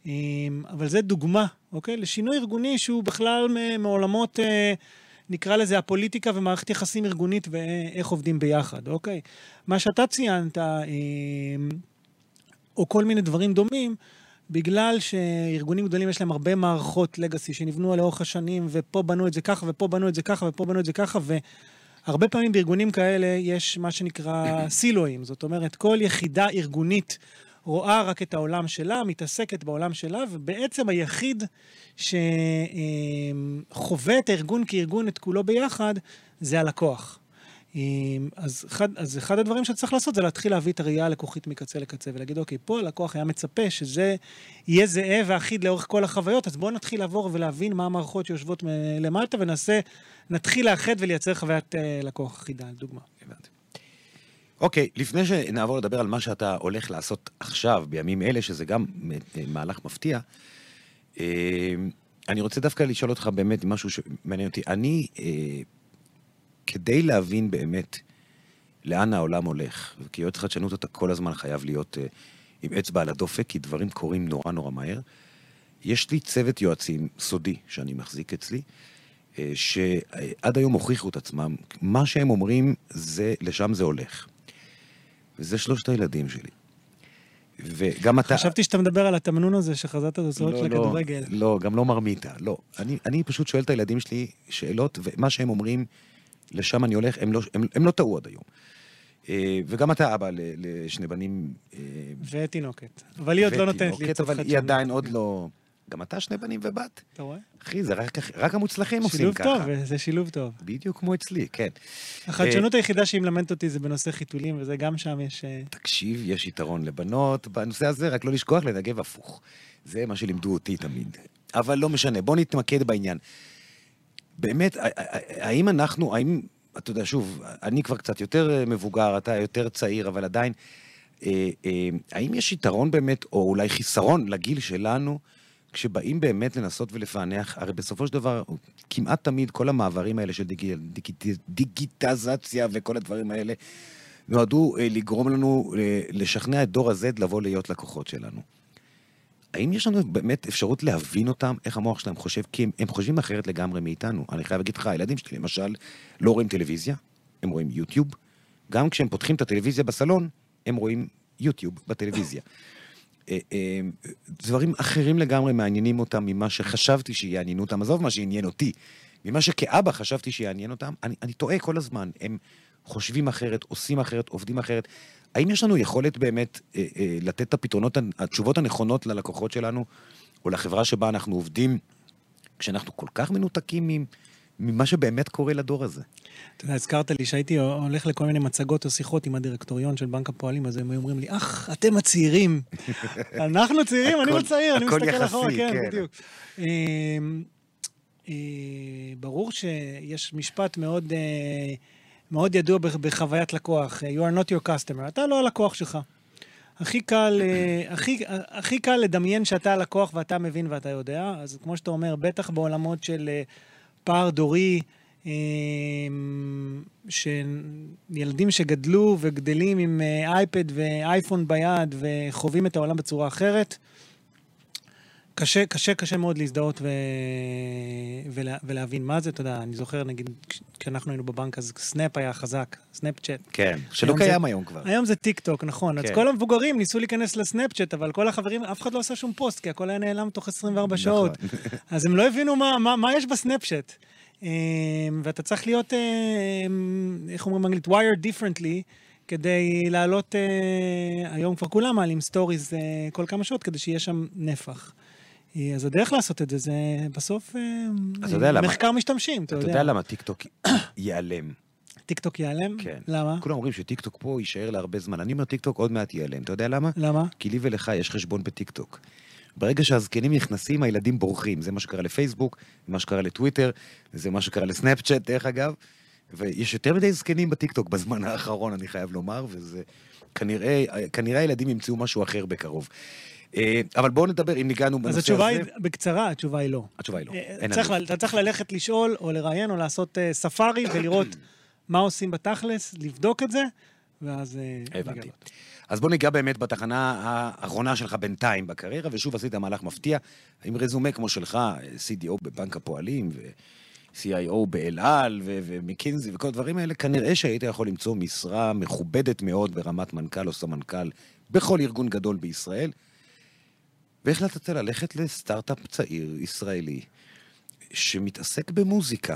אה, 0.06 0.12
אבל 0.70 0.88
זה 0.88 1.02
דוגמה, 1.02 1.46
אוקיי? 1.74 1.98
לשינוי 1.98 2.38
ארגוני 2.38 2.78
שהוא 2.78 3.04
בכלל 3.04 3.48
מעולמות, 3.80 4.40
אה, 4.40 4.74
נקרא 5.30 5.56
לזה 5.56 5.78
הפוליטיקה 5.78 6.32
ומערכת 6.36 6.70
יחסים 6.70 7.06
ארגונית 7.06 7.48
ואיך 7.52 8.08
עובדים 8.08 8.40
ביחד, 8.40 8.88
אוקיי? 8.88 9.22
מה 9.68 9.80
שאתה 9.80 10.08
ציינת, 10.08 10.58
אה, 10.58 10.84
או 12.78 12.90
כל 12.90 13.06
מיני 13.06 13.22
דברים 13.22 13.54
דומים, 13.54 13.96
בגלל 14.50 15.00
שארגונים 15.00 15.86
גדולים 15.86 16.10
יש 16.10 16.22
להם 16.22 16.32
הרבה 16.32 16.56
מערכות 16.56 17.20
לגאסי 17.20 17.54
שנבנו 17.54 17.96
לאורך 17.96 18.22
השנים, 18.22 18.68
ופה 18.70 19.02
בנו 19.02 19.28
את 19.28 19.34
זה 19.34 19.42
ככה, 19.42 19.66
ופה 19.70 19.88
בנו 19.88 20.08
את 20.08 20.16
זה 20.16 20.22
ככה, 20.22 20.46
ופה 20.46 20.66
בנו 20.66 20.80
את 20.80 20.86
זה 20.86 20.94
ככה, 20.94 21.20
והרבה 22.08 22.28
פעמים 22.28 22.52
בארגונים 22.52 22.92
כאלה 22.92 23.28
יש 23.28 23.78
מה 23.78 23.92
שנקרא 23.92 24.60
סילואים. 24.80 25.24
זאת 25.24 25.44
אומרת, 25.44 25.76
כל 25.76 25.98
יחידה 26.02 26.50
ארגונית 26.50 27.18
רואה 27.64 28.02
רק 28.02 28.22
את 28.22 28.34
העולם 28.34 28.68
שלה, 28.68 29.04
מתעסקת 29.04 29.64
בעולם 29.64 29.94
שלה, 29.94 30.24
ובעצם 30.32 30.90
היחיד 30.90 31.44
שחווה 31.98 32.20
את 34.20 34.30
הארגון 34.30 34.64
כארגון, 34.68 35.08
את 35.08 35.18
כולו 35.18 35.44
ביחד, 35.44 35.94
זה 36.42 36.60
הלקוח. 36.60 37.21
אמ, 37.76 38.30
אז 38.36 38.66
אחד, 38.68 38.98
אז 38.98 39.18
אחד 39.18 39.40
הדברים 39.40 39.66
שצריך 39.66 39.94
לעשות 39.94 40.16
זה 40.16 40.22
להתחיל 40.22 40.52
להביא 40.52 40.74
את 40.74 40.80
הראייה 40.80 41.06
הלקוחית 41.06 41.48
מקצה 41.48 41.80
לקצה 41.80 42.12
ולהגיד, 42.14 42.38
אוקיי, 42.38 42.58
פה 42.66 42.80
הלקוח 42.80 43.16
היה 43.16 43.26
מצפה 43.26 43.70
שזה 43.70 44.16
יהיה 44.68 44.88
זהה 44.88 45.22
ואחיד 45.26 45.64
לאורך 45.64 45.86
כל 45.90 46.04
החוויות, 46.04 46.48
אז 46.48 46.58
בואו 46.58 46.72
נתחיל 46.72 47.00
לעבור 47.00 47.30
ולהבין 47.34 47.74
מה 47.74 47.86
המערכות 47.86 48.26
שיושבות 48.26 48.64
למטה 49.00 49.38
וננסה, 49.40 49.80
נתחיל 50.30 50.70
לאחד 50.70 50.96
ולייצר 51.00 51.34
חוויית 51.34 51.76
אה, 51.76 52.00
לקוח 52.04 52.38
אחידה, 52.38 52.66
לדוגמה. 52.70 53.02
אוקיי, 54.62 54.90
לפני 54.96 55.26
שנעבור 55.26 55.78
לדבר 55.78 56.00
על 56.00 56.08
מה 56.08 56.22
שאתה 56.22 56.56
הולך 56.60 56.92
לעשות 56.92 57.30
עכשיו, 57.40 57.86
בימים 57.90 58.22
אלה, 58.22 58.42
שזה 58.42 58.66
גם 58.66 58.86
אה, 59.12 59.44
מהלך 59.48 59.80
מפתיע, 59.86 60.20
אה, 61.20 61.76
אני 62.30 62.42
רוצה 62.42 62.62
דווקא 62.62 62.84
לשאול 62.84 63.10
אותך 63.10 63.30
באמת 63.34 63.66
משהו 63.66 63.90
שמעניין 63.90 64.50
אותי. 64.50 64.62
אני, 64.68 65.08
אה, 65.20 65.62
כדי 66.68 67.02
להבין 67.02 67.52
באמת 67.52 68.00
לאן 68.86 69.14
העולם 69.14 69.46
הולך, 69.46 69.96
וכיועץ 70.06 70.38
חדשנות 70.38 70.74
אתה 70.74 70.88
כל 70.88 71.12
הזמן 71.12 71.34
חייב 71.34 71.66
להיות 71.66 71.98
אה, 72.02 72.08
עם 72.62 72.74
אצבע 72.74 73.02
על 73.02 73.10
הדופק, 73.10 73.48
כי 73.48 73.60
דברים 73.60 73.90
קורים 73.90 74.28
נורא 74.28 74.52
נורא 74.52 74.72
מהר. 74.72 75.00
יש 75.86 76.12
לי 76.12 76.20
צוות 76.20 76.62
יועצים 76.62 77.08
סודי 77.20 77.56
שאני 77.68 77.94
מחזיק 77.94 78.34
אצלי, 78.34 78.62
אה, 79.40 79.52
שעד 79.56 80.58
היום 80.58 80.74
הוכיחו 80.74 81.10
את 81.10 81.16
עצמם, 81.16 81.56
מה 81.82 82.06
שהם 82.06 82.30
אומרים, 82.30 82.76
זה, 82.90 83.34
לשם 83.42 83.74
זה 83.74 83.84
הולך. 83.84 84.28
וזה 85.40 85.58
שלושת 85.58 85.90
הילדים 85.90 86.30
שלי. 86.30 86.50
וגם 87.60 88.20
אתה... 88.20 88.38
חשבתי 88.38 88.64
שאתה 88.64 88.78
מדבר 88.78 89.06
על 89.08 89.16
התמנון 89.16 89.54
הזה 89.54 89.76
שחזרת 89.76 90.18
לזרועות 90.18 90.58
של 90.58 90.66
הכדורגל. 90.66 91.24
לא, 91.30 91.40
לא, 91.40 91.60
גם 91.62 91.76
לא 91.76 91.86
מרמיתה, 91.86 92.32
לא. 92.40 92.58
אני, 92.80 92.98
אני 93.06 93.24
פשוט 93.24 93.48
שואל 93.48 93.64
את 93.64 93.70
הילדים 93.70 94.00
שלי 94.00 94.28
שאלות, 94.50 95.00
ומה 95.04 95.30
שהם 95.30 95.50
אומרים, 95.50 95.86
לשם 96.52 96.86
אני 96.86 96.94
הולך, 96.94 97.18
הם 97.22 97.34
לא, 97.34 97.42
הם, 97.54 97.64
הם 97.76 97.86
לא 97.86 97.92
טעו 97.92 98.18
עד 98.18 98.28
היום. 98.28 98.44
אה, 99.30 99.60
וגם 99.68 99.92
אתה 99.92 100.16
אבא 100.16 100.30
לשני 100.34 101.08
בנים. 101.08 101.54
אה, 101.74 101.80
ותינוקת. 102.32 103.02
אבל 103.20 103.38
היא 103.38 103.46
עוד 103.46 103.56
לא 103.56 103.66
נותנת 103.66 104.00
לי 104.00 104.12
עצות 104.12 104.30
אבל 104.30 104.40
היא. 104.40 104.58
עדיין 104.58 104.90
עוד 104.90 105.08
לא... 105.08 105.48
גם 105.92 106.02
אתה 106.02 106.20
שני 106.20 106.38
בנים 106.38 106.60
ובת. 106.64 107.02
אתה 107.14 107.24
רואה? 107.24 107.38
אחי, 107.64 107.84
זה 107.84 107.94
רק, 107.94 108.18
רק 108.36 108.56
המוצלחים 108.56 109.04
עושים 109.04 109.18
שילוב 109.18 109.36
ככה. 109.36 109.44
טוב, 109.44 109.86
זה 109.86 109.98
שילוב 109.98 110.30
טוב. 110.30 110.54
בדיוק 110.66 111.00
כמו 111.00 111.14
אצלי, 111.14 111.48
כן. 111.54 111.68
החדשנות 112.28 112.74
היחידה 112.74 113.06
שהיא 113.06 113.22
מלמדת 113.22 113.52
אותי 113.52 113.70
זה 113.70 113.80
בנושא 113.80 114.12
חיתולים, 114.12 114.58
וזה 114.62 114.78
גם 114.78 114.98
שם 114.98 115.20
יש... 115.20 115.46
אה, 115.46 115.62
תקשיב, 115.70 116.22
יש 116.26 116.48
יתרון 116.48 116.84
לבנות 116.84 117.48
בנושא 117.48 117.86
הזה, 117.86 118.10
רק 118.10 118.26
לא 118.26 118.32
לשכוח 118.32 118.64
לנגב 118.64 119.00
הפוך. 119.00 119.42
זה 119.86 120.06
מה 120.06 120.16
שלימדו 120.16 120.54
אותי 120.54 120.78
תמיד. 120.78 121.18
אבל 121.56 121.78
לא 121.78 121.90
משנה, 121.90 122.22
בוא 122.22 122.36
נתמקד 122.36 122.84
בעניין. 122.84 123.18
באמת, 124.38 124.78
האם 125.40 125.70
אנחנו, 125.70 126.16
האם, 126.16 126.42
אתה 126.78 126.92
יודע, 126.92 127.06
שוב, 127.06 127.42
אני 127.64 127.84
כבר 127.84 127.98
קצת 127.98 128.22
יותר 128.22 128.52
אה, 128.52 128.66
מבוגר, 128.66 129.18
אתה 129.18 129.36
יותר 129.36 129.70
צעיר, 129.70 130.08
אבל 130.08 130.24
עדיין, 130.24 130.54
אה, 131.26 131.50
אה, 131.66 131.90
האם 132.12 132.34
יש 132.34 132.52
יתרון 132.52 132.92
באמת, 132.92 133.26
או 133.34 133.50
אולי 133.50 133.70
חיסרון 133.70 134.28
לגיל 134.28 134.60
שלנו, 134.60 135.20
כשבאים 135.74 136.20
באמת 136.20 136.58
לנסות 136.58 136.94
ולפענח, 136.94 137.58
הרי 137.58 137.74
בסופו 137.74 138.08
של 138.08 138.14
דבר, 138.14 138.44
כמעט 138.90 139.24
תמיד 139.24 139.52
כל 139.52 139.70
המעברים 139.70 140.20
האלה 140.20 140.34
של 140.34 140.44
דיג, 140.44 140.74
דיג, 140.74 141.36
דיגיטזציה 141.50 142.68
וכל 142.72 142.98
הדברים 142.98 143.32
האלה, 143.32 143.54
נועדו 144.28 144.76
לגרום 144.80 145.30
לנו 145.30 145.74
לשכנע 146.10 146.64
את 146.64 146.70
דור 146.70 146.92
ה-Z 146.92 147.20
לבוא 147.20 147.42
להיות 147.42 147.70
לקוחות 147.70 148.08
שלנו. 148.08 148.42
האם 149.54 149.74
יש 149.74 149.88
לנו 149.88 150.04
באמת 150.04 150.48
אפשרות 150.48 150.84
להבין 150.84 151.28
אותם, 151.28 151.56
איך 151.66 151.78
המוח 151.78 152.00
שלהם 152.00 152.16
חושב? 152.16 152.42
כי 152.52 152.64
הם, 152.64 152.72
הם 152.80 152.88
חושבים 152.88 153.18
אחרת 153.18 153.48
לגמרי 153.48 153.82
מאיתנו. 153.82 154.26
אני 154.32 154.44
חייב 154.44 154.60
להגיד 154.60 154.78
לך, 154.78 154.88
הילדים 154.88 155.18
שלי 155.18 155.38
למשל 155.38 155.76
לא 156.22 156.32
רואים 156.32 156.48
טלוויזיה, 156.48 156.96
הם 157.44 157.50
רואים 157.50 157.68
יוטיוב. 157.72 158.08
גם 158.72 158.90
כשהם 158.90 159.10
פותחים 159.10 159.36
את 159.36 159.42
הטלוויזיה 159.42 159.84
בסלון, 159.84 160.30
הם 160.66 160.76
רואים 160.76 161.08
יוטיוב 161.40 161.74
בטלוויזיה. 161.88 162.42
אה, 163.30 163.38
אה, 163.54 163.80
דברים 164.30 164.74
אחרים 164.78 165.20
לגמרי 165.20 165.54
מעניינים 165.54 166.00
אותם 166.00 166.26
ממה 166.26 166.50
שחשבתי 166.50 167.14
שיעניינו 167.14 167.64
אותם. 167.64 167.82
עזוב 167.82 168.04
מה 168.04 168.12
שעניין 168.12 168.46
אותי. 168.46 168.72
ממה 169.26 169.42
שכאבא 169.42 169.92
חשבתי 169.92 170.32
שיעניין 170.32 170.72
אותם, 170.72 170.94
אני, 171.04 171.16
אני 171.22 171.34
טועה 171.34 171.60
כל 171.60 171.78
הזמן. 171.78 172.10
הם 172.22 172.38
חושבים 172.86 173.28
אחרת, 173.28 173.64
עושים 173.64 174.00
אחרת, 174.00 174.30
עובדים 174.30 174.58
אחרת. 174.58 174.88
האם 175.36 175.50
יש 175.50 175.64
לנו 175.64 175.78
יכולת 175.78 176.18
באמת 176.18 176.60
אה, 176.76 176.86
אה, 176.98 177.18
לתת 177.22 177.42
את 177.42 177.54
הפתרונות, 177.54 177.98
התשובות 178.20 178.58
הנכונות 178.58 179.06
ללקוחות 179.06 179.52
שלנו, 179.52 179.86
או 180.46 180.50
לחברה 180.50 180.86
שבה 180.86 181.10
אנחנו 181.10 181.36
עובדים, 181.36 181.78
כשאנחנו 182.60 182.98
כל 182.98 183.08
כך 183.16 183.32
מנותקים 183.32 184.06
ממה 184.60 184.86
שבאמת 184.86 185.30
קורה 185.30 185.54
לדור 185.54 185.84
הזה? 185.84 186.02
אתה 186.58 186.66
יודע, 186.66 186.76
הזכרת 186.76 187.12
לי 187.20 187.26
שהייתי 187.26 187.58
הולך 187.58 188.06
לכל 188.06 188.26
מיני 188.26 188.40
מצגות 188.40 188.86
או 188.86 188.90
שיחות 188.90 189.26
עם 189.26 189.36
הדירקטוריון 189.36 189.98
של 189.98 190.06
בנק 190.06 190.30
הפועלים, 190.30 190.66
אז 190.66 190.78
הם 190.78 190.92
היו 190.92 191.00
אומרים 191.00 191.20
לי, 191.20 191.28
אך, 191.30 191.70
אתם 191.74 191.98
הצעירים. 191.98 192.62
אנחנו 193.34 193.86
צעירים, 193.86 194.22
אני 194.22 194.32
לא 194.32 194.42
צעיר, 194.42 194.78
אני 194.78 194.86
מסתכל 194.86 195.26
אחורה, 195.26 195.52
כן, 195.52 195.74
כן. 195.74 195.88
בדיוק. 195.88 196.12
אמ, 196.60 197.44
אה, 198.30 198.34
ברור 199.20 199.52
שיש 199.52 200.34
משפט 200.34 200.78
מאוד, 200.78 201.14
אה, 201.14 201.74
מאוד 202.32 202.56
ידוע 202.56 202.78
בח- 202.78 202.96
בחוויית 202.96 203.54
לקוח, 203.54 204.04
You 204.04 204.20
are 204.20 204.38
not 204.40 204.56
your 204.56 204.70
customer, 204.70 205.08
אתה 205.08 205.28
לא 205.28 205.40
הלקוח 205.40 205.74
שלך. 205.74 205.98
הכי 206.80 207.02
קל, 207.02 207.42
אה, 207.44 207.84
הכי, 207.94 208.20
הכי 208.28 208.80
קל 208.80 208.96
לדמיין 208.98 209.46
שאתה 209.46 209.74
הלקוח 209.74 210.12
ואתה 210.14 210.38
מבין 210.38 210.68
ואתה 210.70 210.90
יודע, 210.90 211.34
אז 211.40 211.58
כמו 211.64 211.78
שאתה 211.78 211.92
אומר, 211.92 212.16
בטח 212.16 212.50
בעולמות 212.50 213.04
של 213.04 213.30
אה, 213.30 213.42
פער 214.04 214.30
דורי, 214.30 214.82
אה, 215.26 215.32
שילדים 217.10 218.52
שגדלו 218.52 219.18
וגדלים 219.20 219.78
עם 219.78 220.02
אה, 220.02 220.34
אייפד 220.34 220.64
ואייפון 220.74 221.48
ביד 221.48 221.96
וחווים 222.00 222.66
את 222.66 222.76
העולם 222.76 222.96
בצורה 222.96 223.28
אחרת, 223.28 223.78
קשה, 225.36 225.66
קשה, 225.66 225.94
קשה 225.96 226.18
מאוד 226.18 226.38
להזדהות 226.38 226.82
ו... 226.82 226.88
ולה... 228.32 228.58
ולהבין 228.64 229.04
מה 229.06 229.20
זה. 229.20 229.30
אתה 229.30 229.42
יודע, 229.42 229.58
אני 229.64 229.76
זוכר, 229.76 230.04
נגיד, 230.04 230.30
כש- 230.50 230.62
כשאנחנו 230.80 231.12
היינו 231.12 231.24
בבנק, 231.24 231.58
אז 231.58 231.74
סנאפ 231.78 232.18
היה 232.18 232.34
חזק, 232.34 232.76
סנאפצ'אט. 232.94 233.40
כן, 233.54 233.80
שלא 233.92 234.10
היום 234.10 234.20
זה- 234.20 234.26
קיים 234.26 234.46
היום 234.46 234.64
כבר. 234.64 234.82
היום 234.86 235.06
זה 235.06 235.16
טיק 235.16 235.40
טוק, 235.40 235.64
נכון. 235.64 235.98
אז 235.98 236.06
כן. 236.06 236.14
כל 236.16 236.28
המבוגרים 236.28 236.78
ניסו 236.78 237.00
להיכנס 237.00 237.36
לסנאפצ'אט, 237.36 237.94
אבל 237.94 238.12
כל 238.12 238.28
החברים, 238.28 238.64
אף 238.64 238.82
אחד 238.82 238.94
לא 238.94 239.00
עשה 239.00 239.16
שום 239.16 239.34
פוסט, 239.34 239.60
כי 239.60 239.70
הכל 239.70 239.90
היה 239.90 240.00
נעלם 240.00 240.30
תוך 240.30 240.48
24 240.48 240.98
שעות. 240.98 241.32
נכון. 241.44 241.60
אז 241.92 242.06
הם 242.06 242.16
לא 242.16 242.28
הבינו 242.28 242.56
מה, 242.56 242.78
מה, 242.80 242.96
מה 242.96 243.14
יש 243.16 243.26
בסנאפצ'אט. 243.26 243.94
אמ, 244.44 244.48
ואתה 245.24 245.44
צריך 245.44 245.68
להיות, 245.68 245.94
אמ, 245.94 247.28
איך 247.30 247.46
אומרים 247.46 247.62
באנגלית? 247.64 247.88
wired 247.88 248.20
differently, 248.28 248.82
כדי 249.28 249.90
לעלות, 249.90 250.36
אה, 250.36 250.42
היום 251.36 251.56
כבר 251.56 251.68
כולם 251.68 251.96
מעלים 251.96 252.22
stories 252.22 252.74
אה, 252.74 252.80
כל 253.12 253.26
כמה 253.28 253.44
שעות, 253.44 253.64
כדי 253.64 253.78
שיהיה 253.80 254.00
שם 254.00 254.26
נפח. 254.36 254.94
אה, 255.56 255.72
אז 255.76 255.86
הדרך 255.86 256.14
לעשות 256.14 256.42
את 256.42 256.50
זה, 256.50 256.58
זה 256.58 256.72
בסוף 257.16 257.56
אה, 257.56 257.62
אתה 258.26 258.52
למה- 258.52 258.62
מחקר 258.68 258.92
משתמשים, 258.92 259.44
אתה 259.44 259.56
אתה 259.56 259.64
יודע. 259.64 259.72
יודע 259.72 259.84
למה 259.84 260.04
טיקטוק 260.04 260.42
ייעלם? 260.98 261.52
טיקטוק 262.06 262.40
ייעלם? 262.40 262.78
כן. 262.78 263.00
למה? 263.08 263.38
כולם 263.42 263.56
אומרים 263.56 263.74
שטיקטוק 263.74 264.18
פה 264.20 264.38
יישאר 264.42 264.70
להרבה 264.70 265.00
זמן. 265.00 265.20
אני 265.20 265.34
אומר 265.34 265.46
טיקטוק 265.46 265.78
עוד 265.78 265.92
מעט 265.92 266.14
ייעלם. 266.14 266.44
אתה 266.44 266.54
יודע 266.54 266.68
למה? 266.68 266.90
למה? 266.98 267.26
כי 267.40 267.50
לי 267.50 267.58
ולך 267.62 267.92
יש 267.96 268.10
חשבון 268.12 268.44
בטיקטוק. 268.44 269.00
ברגע 269.58 269.84
שהזקנים 269.84 270.34
נכנסים, 270.34 270.84
הילדים 270.84 271.20
בורחים. 271.20 271.62
זה 271.62 271.72
מה 271.72 271.80
שקרה 271.80 272.02
לפייסבוק, 272.02 272.58
זה 272.88 272.94
מה 272.94 273.00
שקרה 273.00 273.22
לטוויטר, 273.22 273.72
זה 274.14 274.30
מה 274.30 274.42
שקרה 274.42 274.66
לסנאפצ'אט, 274.66 275.30
דרך 275.30 275.46
אגב. 275.46 275.74
ויש 276.34 276.74
יותר 276.74 276.94
מדי 276.94 277.12
זקנים 277.14 277.50
בטיקטוק 277.50 277.90
בזמן 277.90 278.24
האחרון, 278.24 278.74
אני 278.74 278.88
חייב 278.88 279.12
לומר, 279.12 279.46
וזה... 279.50 279.82
כנראה, 280.36 280.86
כנראה 281.14 281.40
הילדים 281.40 281.70
ימצאו 281.70 281.96
משהו 281.96 282.24
אחר 282.24 282.46
בקרוב. 282.46 282.88
אה, 283.58 283.82
אבל 283.98 284.10
בואו 284.10 284.26
נדבר, 284.26 284.62
אם 284.62 284.68
ניגענו 284.68 285.00
בנושא 285.02 285.10
אז 285.10 285.16
הזה... 285.18 285.20
התשובה 285.20 285.48
היא, 285.48 285.60
בקצרה, 285.82 286.30
התשובה 286.30 286.60
היא 286.60 286.70
לא. 286.70 286.86
התשובה 287.00 287.20
היא 287.20 287.28
לא. 287.28 287.34
אה, 287.34 288.04
אתה 288.04 288.18
צריך 288.18 288.34
ללכת 288.34 288.72
לשאול, 288.72 289.16
או 289.22 289.32
לראיין, 289.32 289.72
או 289.72 289.76
לעשות 289.76 290.18
אה, 290.18 290.34
ספארי, 290.34 290.86
ולראות 290.94 291.28
מה 291.90 292.00
עושים 292.00 292.32
בתכלס, 292.32 292.94
לבדוק 293.00 293.44
את 293.44 293.52
זה, 293.52 293.64
ואז... 294.22 294.58
אה, 294.58 295.00
הבנתי. 295.00 295.20
לגלות. 295.20 295.50
אז 295.90 296.00
בוא 296.00 296.10
ניגע 296.10 296.30
באמת 296.30 296.58
בתחנה 296.58 297.22
האחרונה 297.24 297.96
שלך 297.96 298.14
בינתיים 298.14 298.68
בקריירה, 298.68 299.10
ושוב 299.14 299.36
עשית 299.36 299.56
מהלך 299.56 299.84
מפתיע, 299.84 300.18
עם 300.64 300.78
רזומה 300.78 301.12
כמו 301.12 301.30
שלך, 301.30 301.58
CDO 301.98 302.38
בבנק 302.42 302.76
הפועלים, 302.76 303.30
ו-CIO 303.34 304.66
באל 304.70 305.00
על, 305.00 305.42
ו- 305.44 305.60
ומקינזי 305.64 306.32
וכל 306.34 306.48
הדברים 306.48 306.78
האלה, 306.78 306.94
כנראה 306.94 307.36
שהיית 307.36 307.64
יכול 307.64 307.88
למצוא 307.88 308.16
משרה 308.16 308.74
מכובדת 308.74 309.42
מאוד 309.42 309.76
ברמת 309.76 310.14
מנכ"ל 310.14 310.48
או 310.48 310.54
סמנכ"ל 310.54 311.10
בכל 311.52 311.82
ארגון 311.82 312.10
גדול 312.10 312.36
בישראל, 312.36 312.92
והחלטת 314.26 314.70
ללכת 314.70 315.16
לסטארט-אפ 315.16 315.88
צעיר 315.88 316.36
ישראלי, 316.40 317.02
שמתעסק 317.94 318.72
במוזיקה. 318.72 319.36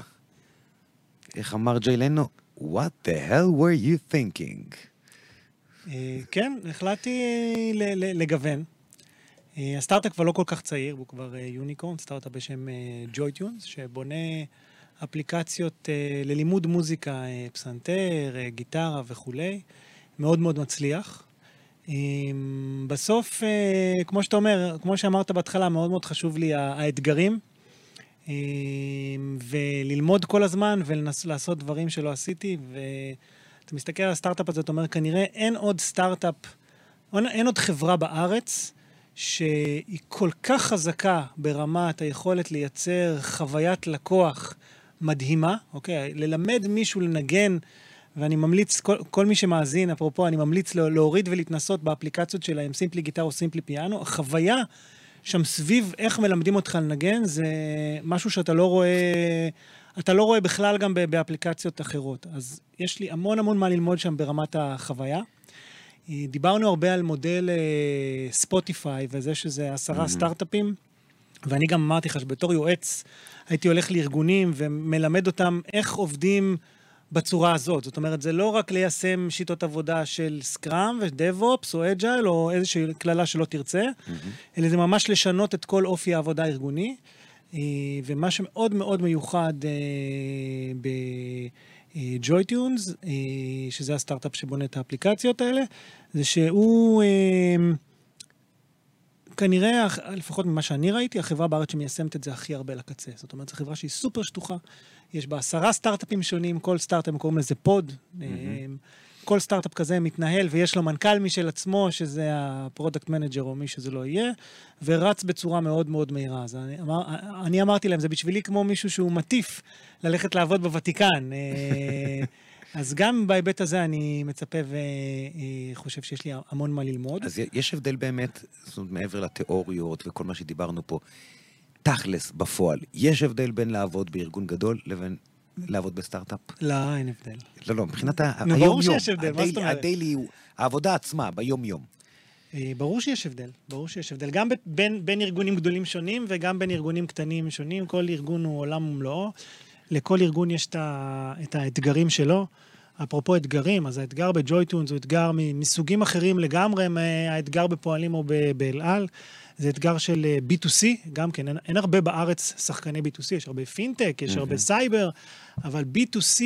איך 1.36 1.54
אמר 1.54 1.78
ג'יי 1.78 1.98
לנו? 1.98 2.28
What 2.58 3.08
the 3.08 3.30
hell 3.30 3.50
were 3.60 3.86
you 3.86 4.14
thinking? 4.14 4.76
אה, 5.92 6.20
כן, 6.32 6.58
החלטתי 6.70 7.22
ל- 7.74 8.22
לגוון. 8.22 8.64
אה, 9.58 9.78
הסטארט-אפ 9.78 10.14
כבר 10.14 10.24
לא 10.24 10.32
כל 10.32 10.44
כך 10.46 10.62
צעיר, 10.62 10.96
הוא 10.96 11.08
כבר 11.08 11.36
אה, 11.36 11.42
unicorn, 11.42 11.98
סטארט-אפ 11.98 12.32
בשם 12.32 12.68
JoyTunes, 13.14 13.64
שבונה 13.64 14.16
אפליקציות 15.04 15.90
אה, 15.90 16.22
ללימוד 16.26 16.68
מוזיקה, 16.68 17.12
אה, 17.24 17.48
פסנתר, 17.54 17.92
אה, 18.36 18.50
גיטרה 18.50 19.02
וכולי. 19.08 19.62
מאוד 20.20 20.40
מאוד 20.40 20.60
מצליח. 20.60 21.25
בסוף, 22.88 23.44
אה, 23.44 24.04
כמו 24.08 24.24
שאתה 24.24 24.36
אומר, 24.36 24.78
כמו 24.82 24.98
שאמרת 24.98 25.32
בהתחלה, 25.32 25.70
מאוד 25.70 25.90
מאוד 25.90 26.06
חשוב 26.06 26.38
לי 26.38 26.54
האתגרים. 26.54 27.40
וללמוד 29.50 30.26
כל 30.26 30.44
הזמן 30.44 30.82
ולעשות 30.86 31.58
דברים 31.58 31.90
שלא 31.90 32.12
עשיתי. 32.12 32.58
ואתה 32.72 33.76
מסתכל 33.76 34.04
על 34.04 34.12
הסטארט-אפ 34.12 34.50
הזה, 34.50 34.62
אתה 34.62 34.72
אומר, 34.72 34.88
כנראה 34.88 35.24
אין 35.24 35.56
עוד 35.56 35.80
סטארט-אפ, 35.80 36.36
אין 37.14 37.46
עוד 37.46 37.58
חברה 37.58 37.98
בארץ 37.98 38.74
שהיא 39.16 40.00
כל 40.08 40.30
כך 40.44 40.62
חזקה 40.62 41.24
ברמת 41.38 42.02
היכולת 42.02 42.52
לייצר 42.52 43.18
חוויית 43.22 43.88
לקוח 43.88 44.54
מדהימה, 45.02 45.58
אוקיי? 45.74 46.14
ללמד 46.14 46.68
מישהו 46.70 47.02
לנגן, 47.02 47.58
ואני 48.18 48.36
ממליץ, 48.36 48.80
כל, 48.80 48.98
כל 49.10 49.26
מי 49.26 49.36
שמאזין, 49.36 49.90
אפרופו, 49.90 50.28
אני 50.28 50.36
ממליץ 50.36 50.76
לה- 50.76 50.90
להוריד 50.90 51.30
ולהתנסות 51.32 51.84
באפליקציות 51.84 52.44
שלהם, 52.44 52.74
סימפלי 52.74 53.02
גיטר 53.02 53.24
או 53.24 53.32
סימפלי 53.32 53.62
פיאנו. 53.62 54.02
החוויה 54.02 54.56
שם 55.24 55.44
סביב 55.44 55.94
איך 55.98 56.20
מלמדים 56.20 56.56
אותך 56.56 56.76
לנגן, 56.76 57.24
זה 57.24 57.44
משהו 58.04 58.30
שאתה 58.30 58.54
לא 58.54 58.66
רואה, 58.66 59.50
אתה 60.00 60.14
לא 60.14 60.24
רואה 60.24 60.42
בכלל 60.42 60.78
גם 60.78 60.94
באפליקציות 61.10 61.82
אחרות. 61.82 62.28
אז 62.34 62.60
יש 62.80 63.00
לי 63.00 63.12
המון 63.12 63.40
המון 63.40 63.58
מה 63.58 63.70
ללמוד 63.70 64.00
שם 64.00 64.18
ברמת 64.18 64.56
החוויה. 64.60 65.22
אה, 66.10 66.16
דיברנו 66.30 66.68
הרבה 66.68 66.94
על 66.94 67.02
מודל 67.02 67.50
אה, 67.50 68.32
ספוטיפיי 68.32 69.08
וזה 69.10 69.36
שזה 69.36 69.74
עשרה 69.74 70.08
סטארט-אפים, 70.08 70.74
ואני 71.46 71.66
גם 71.70 71.82
אמרתי 71.82 72.10
לך 72.10 72.20
שבתור 72.20 72.54
יועץ 72.54 73.04
הייתי 73.50 73.68
הולך 73.68 73.92
לארגונים 73.92 74.52
ומלמד 74.56 75.28
אותם 75.28 75.62
איך 75.74 75.94
עובדים 75.94 76.58
בצורה 77.12 77.54
הזאת. 77.54 77.84
זאת 77.84 77.98
אומרת, 77.98 78.22
זה 78.22 78.32
לא 78.32 78.50
רק 78.50 78.72
ליישם 78.72 79.30
שיטות 79.30 79.64
עבודה 79.64 80.06
של 80.06 80.40
Scrum 80.42 81.00
ו 81.02 81.12
DevOps 81.12 81.76
או 81.76 81.92
Agile 81.92 82.28
או 82.28 82.52
איזושהי 82.52 82.94
קללה 82.98 83.26
שלא 83.26 83.46
תרצה, 83.46 83.84
אלא 84.58 84.70
זה 84.70 84.78
ממש 84.78 85.10
לשנות 85.10 85.56
את 85.56 85.66
כל 85.66 85.86
אופי 85.86 86.16
העבודה 86.16 86.44
הארגוני. 86.44 86.96
אה, 87.54 87.60
ומה 88.06 88.32
שמאוד 88.32 88.74
מאוד 88.74 89.02
מיוחד 89.02 89.54
אה, 89.66 90.92
ב 91.96 92.05
JoyTunes, 92.05 92.90
אה, 92.90 93.12
שזה 93.70 93.96
הסטארט-אפ 93.96 94.36
שבונה 94.36 94.66
את 94.66 94.78
האפליקציות 94.78 95.42
האלה, 95.42 95.62
זה 96.14 96.24
שהוא 96.24 97.04
כנראה, 99.38 99.88
לפחות 100.12 100.46
ממה 100.46 100.62
שאני 100.62 100.92
ראיתי, 100.92 101.20
החברה 101.20 101.48
בארץ 101.48 101.72
שמיישמת 101.72 102.16
את 102.16 102.24
זה 102.24 102.32
הכי 102.32 102.56
הרבה 102.56 102.76
לקצה. 102.76 103.12
זאת 103.16 103.34
אומרת, 103.34 103.50
זו 103.50 103.56
חברה 103.56 103.76
שהיא 103.76 103.92
סופר 103.92 104.22
שטוחה. 104.24 104.56
יש 105.14 105.28
בה 105.28 105.38
עשרה 105.38 105.74
סטארט-אפים 105.74 106.24
שונים, 106.24 106.60
כל 106.60 106.78
סטארט-אפ 106.78 107.16
קוראים 107.18 107.38
לזה 107.38 107.56
pod. 107.56 107.92
אה, 108.22 108.28
כל 109.26 109.40
סטארט-אפ 109.40 109.74
כזה 109.74 110.00
מתנהל 110.00 110.48
ויש 110.52 110.76
לו 110.76 110.84
מנכ"ל 110.84 111.20
משל 111.20 111.48
עצמו, 111.48 111.92
שזה 111.92 112.30
ה 112.34 112.43
product 112.43 113.10
manager 113.10 113.42
או 113.42 113.56
מי 113.56 113.68
שזה 113.68 113.92
לא 113.92 114.06
יהיה, 114.06 114.32
ורץ 114.84 115.24
בצורה 115.24 115.62
מאוד 115.62 115.90
מאוד 115.90 116.12
מהירה. 116.12 116.44
אז 116.44 116.56
אני, 116.56 116.82
אמר, 116.82 117.02
אני 117.46 117.62
אמרתי 117.62 117.88
להם, 117.88 118.00
זה 118.00 118.10
בשבילי 118.10 118.42
כמו 118.42 118.64
מישהו 118.64 118.90
שהוא 118.90 119.12
מטיף 119.12 119.62
ללכת 120.04 120.36
לעבוד 120.36 120.62
בוותיקן. 120.62 121.30
אז 122.76 122.94
גם 122.94 123.28
בהיבט 123.28 123.62
הזה 123.62 123.84
אני 123.84 124.24
מצפה 124.24 124.58
וחושב 125.74 126.02
שיש 126.02 126.26
לי 126.26 126.32
המון 126.50 126.72
מה 126.72 126.84
ללמוד. 126.84 127.24
אז 127.24 127.40
יש 127.54 127.74
הבדל 127.74 127.96
באמת, 127.96 128.46
זאת 128.66 128.78
אומרת, 128.78 128.92
מעבר 128.92 129.20
לתיאוריות 129.20 130.08
וכל 130.08 130.24
מה 130.24 130.36
שדיברנו 130.36 130.88
פה, 130.88 131.00
תכלס, 131.84 132.32
בפועל, 132.32 132.80
יש 132.94 133.24
הבדל 133.24 133.52
בין 133.52 133.70
לעבוד 133.70 134.12
בארגון 134.12 134.48
גדול 134.48 134.80
לבין 134.86 135.16
לעבוד 135.58 135.96
בסטארט-אפ? 135.96 136.40
לא, 136.62 136.96
אין 136.96 137.10
הבדל. 137.10 137.38
לא, 137.68 137.76
לא, 137.76 137.86
מבחינת 137.86 138.20
היום-יום. 138.20 138.60
ברור 138.60 138.82
שיש 138.82 139.10
הבדל, 139.10 139.32
מה 139.32 139.48
זאת 139.48 139.58
אומרת? 139.58 139.78
הדיילי, 139.78 140.16
העבודה 140.58 140.96
עצמה, 140.96 141.32
ביום-יום. 141.32 141.84
אה, 142.54 142.72
ברור 142.78 143.02
שיש 143.02 143.26
הבדל, 143.26 143.50
ברור 143.70 143.88
שיש 143.88 144.12
הבדל. 144.12 144.30
גם 144.30 144.50
בין, 144.66 145.06
בין 145.06 145.22
ארגונים 145.22 145.56
גדולים 145.56 145.86
שונים 145.86 146.26
וגם 146.28 146.60
בין 146.60 146.72
ארגונים 146.72 147.08
קטנים 147.08 147.52
שונים. 147.52 147.86
כל 147.86 148.06
ארגון 148.10 148.46
הוא 148.46 148.60
עולם 148.60 148.88
ומלואו. 148.88 149.32
לכל 149.92 150.22
ארגון 150.22 150.52
יש 150.52 150.68
את, 150.68 150.76
ה, 150.76 151.34
את 151.44 151.56
האתגרים 151.56 152.10
שלו. 152.10 152.48
אפרופו 153.04 153.36
אתגרים, 153.36 153.88
אז 153.88 153.98
האתגר 153.98 154.32
ב 154.32 154.38
JoyTunes 154.38 154.90
הוא 154.90 154.98
אתגר 154.98 155.32
מסוגים 155.34 156.02
אחרים 156.02 156.40
לגמרי 156.40 156.88
מהאתגר 156.88 157.68
בפועלים 157.68 158.14
או 158.14 158.24
באל 158.58 158.82
על. 158.82 159.08
זה 159.58 159.70
אתגר 159.70 159.98
של 159.98 160.26
אה, 160.26 160.38
B2C, 160.50 160.86
גם 161.14 161.32
כן, 161.32 161.48
אין, 161.48 161.58
אין 161.68 161.78
הרבה 161.78 162.02
בארץ 162.02 162.54
שחקני 162.58 163.00
B2C, 163.00 163.36
יש 163.36 163.48
הרבה 163.48 163.66
פינטק, 163.66 164.22
יש 164.22 164.38
הרבה 164.38 164.58
סייבר, 164.58 165.10
אבל 165.64 165.84
B2C 165.96 166.42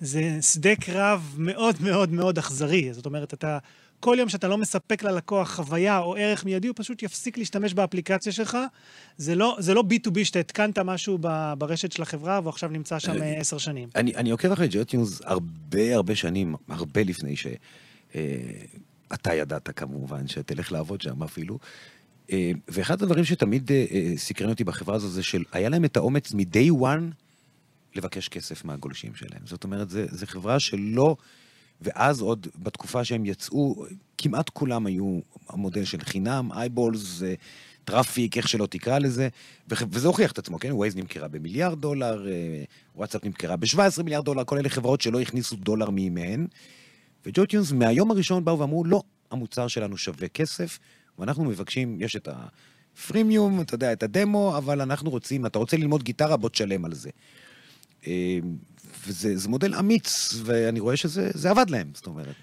זה 0.00 0.38
שדה 0.42 0.76
קרב 0.76 1.34
מאוד 1.38 1.74
מאוד 1.80 2.12
מאוד 2.12 2.38
אכזרי. 2.38 2.92
זאת 2.92 3.06
אומרת, 3.06 3.34
אתה, 3.34 3.58
כל 4.00 4.16
יום 4.18 4.28
שאתה 4.28 4.48
לא 4.48 4.58
מספק 4.58 5.02
ללקוח 5.02 5.54
חוויה 5.54 5.98
או 5.98 6.16
ערך 6.16 6.44
מיידי, 6.44 6.68
הוא 6.68 6.74
פשוט 6.78 7.02
יפסיק 7.02 7.38
להשתמש 7.38 7.74
באפליקציה 7.74 8.32
שלך. 8.32 8.58
זה 9.16 9.34
לא, 9.34 9.56
זה 9.58 9.74
לא 9.74 9.82
B2B 9.90 10.24
שאתה 10.24 10.38
התקנת 10.38 10.78
משהו 10.78 11.18
ברשת 11.58 11.92
של 11.92 12.02
החברה 12.02 12.40
והוא 12.40 12.50
עכשיו 12.50 12.70
נמצא 12.70 12.98
שם 12.98 13.22
אה, 13.22 13.36
עשר 13.38 13.58
שנים. 13.58 13.88
אני, 13.94 14.14
אני 14.16 14.30
עוקב 14.30 14.52
אחרי 14.52 14.68
ג'וטיונס 14.70 15.20
הרבה 15.24 15.94
הרבה 15.94 16.16
שנים, 16.16 16.54
הרבה 16.68 17.02
לפני 17.02 17.34
שאתה 17.36 19.34
ידעת 19.34 19.78
כמובן 19.78 20.28
שתלך 20.28 20.72
לעבוד 20.72 21.00
שם 21.00 21.22
אפילו. 21.22 21.58
אה, 22.32 22.52
ואחד 22.68 23.02
הדברים 23.02 23.24
שתמיד 23.24 23.72
אה, 23.72 23.84
אה, 23.90 24.12
סקרן 24.16 24.48
אותי 24.48 24.64
בחברה 24.64 24.96
הזו 24.96 25.08
זה 25.08 25.22
שהיה 25.22 25.68
להם 25.68 25.84
את 25.84 25.96
האומץ 25.96 26.32
מ-day 26.32 26.82
one 26.82 27.14
לבקש 27.94 28.28
כסף 28.28 28.64
מהגולשים 28.64 29.14
שלהם. 29.14 29.42
זאת 29.44 29.64
אומרת, 29.64 29.90
זו 29.90 30.26
חברה 30.26 30.60
שלא... 30.60 31.16
ואז 31.80 32.20
עוד 32.20 32.46
בתקופה 32.56 33.04
שהם 33.04 33.26
יצאו, 33.26 33.86
כמעט 34.18 34.48
כולם 34.48 34.86
היו 34.86 35.20
המודל 35.48 35.84
של 35.84 36.00
חינם, 36.00 36.52
אייבולס, 36.52 37.22
traffic, 37.84 38.36
איך 38.36 38.48
שלא 38.48 38.66
תקרא 38.66 38.98
לזה, 38.98 39.28
וזה 39.68 40.08
הוכיח 40.08 40.32
את 40.32 40.38
עצמו, 40.38 40.58
כן? 40.58 40.72
ווייז 40.72 40.96
נמכרה 40.96 41.28
במיליארד 41.28 41.80
דולר, 41.80 42.26
וואטסאפ 42.96 43.24
נמכרה 43.24 43.56
ב-17 43.56 44.02
מיליארד 44.02 44.24
דולר, 44.24 44.44
כל 44.44 44.58
אלה 44.58 44.68
חברות 44.68 45.00
שלא 45.00 45.20
הכניסו 45.20 45.56
דולר 45.56 45.90
מימיהן. 45.90 46.46
ו 47.26 47.31
JoyTunes 47.31 47.72
מהיום 47.72 48.10
הראשון 48.10 48.44
באו 48.44 48.58
ואמרו, 48.58 48.84
לא, 48.84 49.02
המוצר 49.30 49.68
שלנו 49.68 49.96
שווה 49.96 50.28
כסף, 50.28 50.78
ואנחנו 51.18 51.44
מבקשים, 51.44 51.96
יש 52.00 52.16
את 52.16 52.28
ה 52.32 52.45
freemium, 52.45 53.60
אתה 53.60 53.74
יודע, 53.74 53.92
את 53.92 54.02
הדמו, 54.02 54.56
אבל 54.56 54.80
אנחנו 54.80 55.10
רוצים, 55.10 55.46
אתה 55.46 55.58
רוצה 55.58 55.76
ללמוד 55.76 56.02
גיטרה, 56.02 56.36
בוא 56.36 56.48
תשלם 56.48 56.84
על 56.84 56.94
זה. 56.94 57.10
וזה 59.06 59.48
מודל 59.48 59.74
אמיץ, 59.74 60.34
ואני 60.44 60.80
רואה 60.80 60.96
שזה 60.96 61.50
עבד 61.50 61.70
להם, 61.70 61.90
זאת 61.94 62.06
אומרת. 62.06 62.34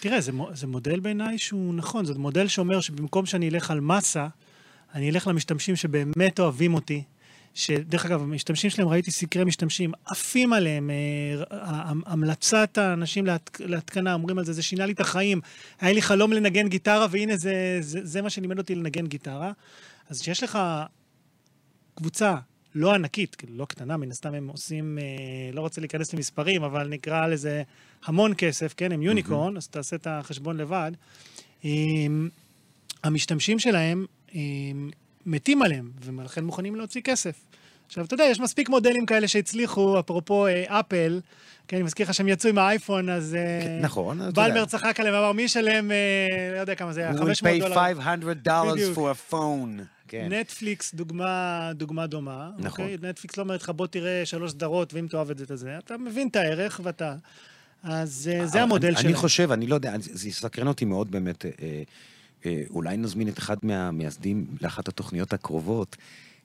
תראה, 0.00 0.20
זה, 0.20 0.32
זה 0.54 0.66
מודל 0.66 1.00
בעיניי 1.00 1.38
שהוא 1.38 1.74
נכון, 1.74 2.04
זה 2.04 2.14
מודל 2.14 2.48
שאומר 2.48 2.80
שבמקום 2.80 3.26
שאני 3.26 3.48
אלך 3.48 3.70
על 3.70 3.80
מסה, 3.80 4.28
אני 4.94 5.10
אלך 5.10 5.26
למשתמשים 5.26 5.76
שבאמת 5.76 6.40
אוהבים 6.40 6.74
אותי, 6.74 7.02
שדרך 7.54 8.06
אגב, 8.06 8.22
המשתמשים 8.22 8.70
שלהם, 8.70 8.88
ראיתי 8.88 9.10
סקרי 9.10 9.44
משתמשים, 9.44 9.92
עפים 10.04 10.52
עליהם, 10.52 10.90
אה, 10.90 11.92
המלצת 12.06 12.78
האנשים 12.78 13.26
להת, 13.26 13.60
להתקנה, 13.64 14.14
אומרים 14.14 14.38
על 14.38 14.44
זה, 14.44 14.52
זה 14.52 14.62
שינה 14.62 14.86
לי 14.86 14.92
את 14.92 15.00
החיים. 15.00 15.40
היה 15.80 15.92
לי 15.92 16.02
חלום 16.02 16.32
לנגן 16.32 16.68
גיטרה, 16.68 17.06
והנה 17.10 17.36
זה, 17.36 17.78
זה, 17.80 18.00
זה 18.02 18.22
מה 18.22 18.30
שלימד 18.30 18.58
אותי 18.58 18.74
לנגן 18.74 19.06
גיטרה. 19.06 19.52
אז 20.08 20.20
כשיש 20.20 20.42
לך 20.42 20.58
קבוצה 21.94 22.36
לא 22.78 22.94
ענקית, 22.94 23.34
כאילו 23.34 23.52
לא 23.56 23.64
קטנה, 23.64 23.96
מן 23.96 24.10
הסתם 24.10 24.34
הם 24.34 24.48
עושים, 24.48 24.98
אה, 24.98 25.04
לא 25.52 25.60
רוצה 25.60 25.80
להיכנס 25.80 26.14
למספרים, 26.14 26.62
אבל 26.62 26.88
נקרא 26.88 27.26
לזה 27.26 27.62
המון 28.04 28.32
כסף, 28.38 28.74
כן, 28.76 28.92
הם 28.92 29.02
יוניקורן, 29.02 29.54
mm-hmm. 29.54 29.58
אז 29.58 29.68
תעשה 29.68 29.96
את 29.96 30.06
החשבון 30.06 30.56
לבד. 30.56 30.92
אה, 31.64 31.70
המשתמשים 33.04 33.58
שלהם 33.58 34.06
אה, 34.34 34.40
מתים 35.26 35.62
עליהם, 35.62 35.90
ולכן 36.00 36.44
מוכנים 36.44 36.76
להוציא 36.76 37.00
כסף. 37.00 37.44
עכשיו, 37.86 38.04
אתה 38.04 38.14
יודע, 38.14 38.24
יש 38.24 38.40
מספיק 38.40 38.68
מודלים 38.68 39.06
כאלה 39.06 39.28
שהצליחו, 39.28 40.00
אפרופו 40.00 40.46
אה, 40.46 40.80
אפל, 40.80 41.20
כן, 41.68 41.76
אני 41.76 41.84
מזכיר 41.84 42.06
לך 42.06 42.14
שהם 42.14 42.28
יצאו 42.28 42.50
עם 42.50 42.58
האייפון, 42.58 43.08
אז... 43.08 43.36
כן, 43.62 43.78
נכון, 43.82 44.18
אתה 44.18 44.26
יודע. 44.26 44.48
בלמר 44.48 44.64
צחק 44.64 45.00
עליהם, 45.00 45.14
אמר, 45.14 45.32
מי 45.32 45.42
ישלם, 45.42 45.90
אה, 45.90 46.26
לא 46.54 46.60
יודע 46.60 46.74
כמה 46.74 46.92
זה 46.92 47.00
היה, 47.00 47.12
500 47.18 47.60
דולר. 47.60 47.74
We 47.74 47.78
pay 47.78 48.00
500 48.00 48.48
dollars 48.48 48.96
for 48.96 49.00
a 49.00 49.32
phone. 49.32 49.97
כן. 50.08 50.32
נטפליקס, 50.32 50.94
דוגמה, 50.94 51.70
דוגמה 51.74 52.06
דומה. 52.06 52.50
נכון. 52.58 52.84
אוקיי? 52.84 52.96
נטפליקס 53.02 53.36
לא 53.36 53.42
אומרת 53.42 53.62
לך, 53.62 53.70
בוא 53.70 53.86
תראה 53.86 54.26
שלוש 54.26 54.50
סדרות, 54.50 54.94
ואם 54.94 55.06
תאהב 55.08 55.30
את 55.30 55.38
זה, 55.38 55.56
זה. 55.56 55.78
אתה 55.78 55.96
מבין 55.96 56.28
את 56.28 56.36
הערך, 56.36 56.80
ואתה... 56.84 57.14
אז 57.82 58.30
אה, 58.32 58.46
זה 58.46 58.62
המודל 58.62 58.92
שלהם. 58.92 59.06
אני 59.06 59.14
חושב, 59.14 59.52
אני 59.52 59.66
לא 59.66 59.74
יודע, 59.74 59.94
זה 60.00 60.28
יסקרן 60.28 60.66
אותי 60.66 60.84
מאוד 60.84 61.10
באמת. 61.10 61.44
אה, 61.44 61.82
אה, 62.46 62.62
אולי 62.70 62.96
נזמין 62.96 63.28
את 63.28 63.38
אחד 63.38 63.56
מהמייסדים 63.62 64.46
לאחת 64.60 64.88
התוכניות 64.88 65.32
הקרובות. 65.32 65.96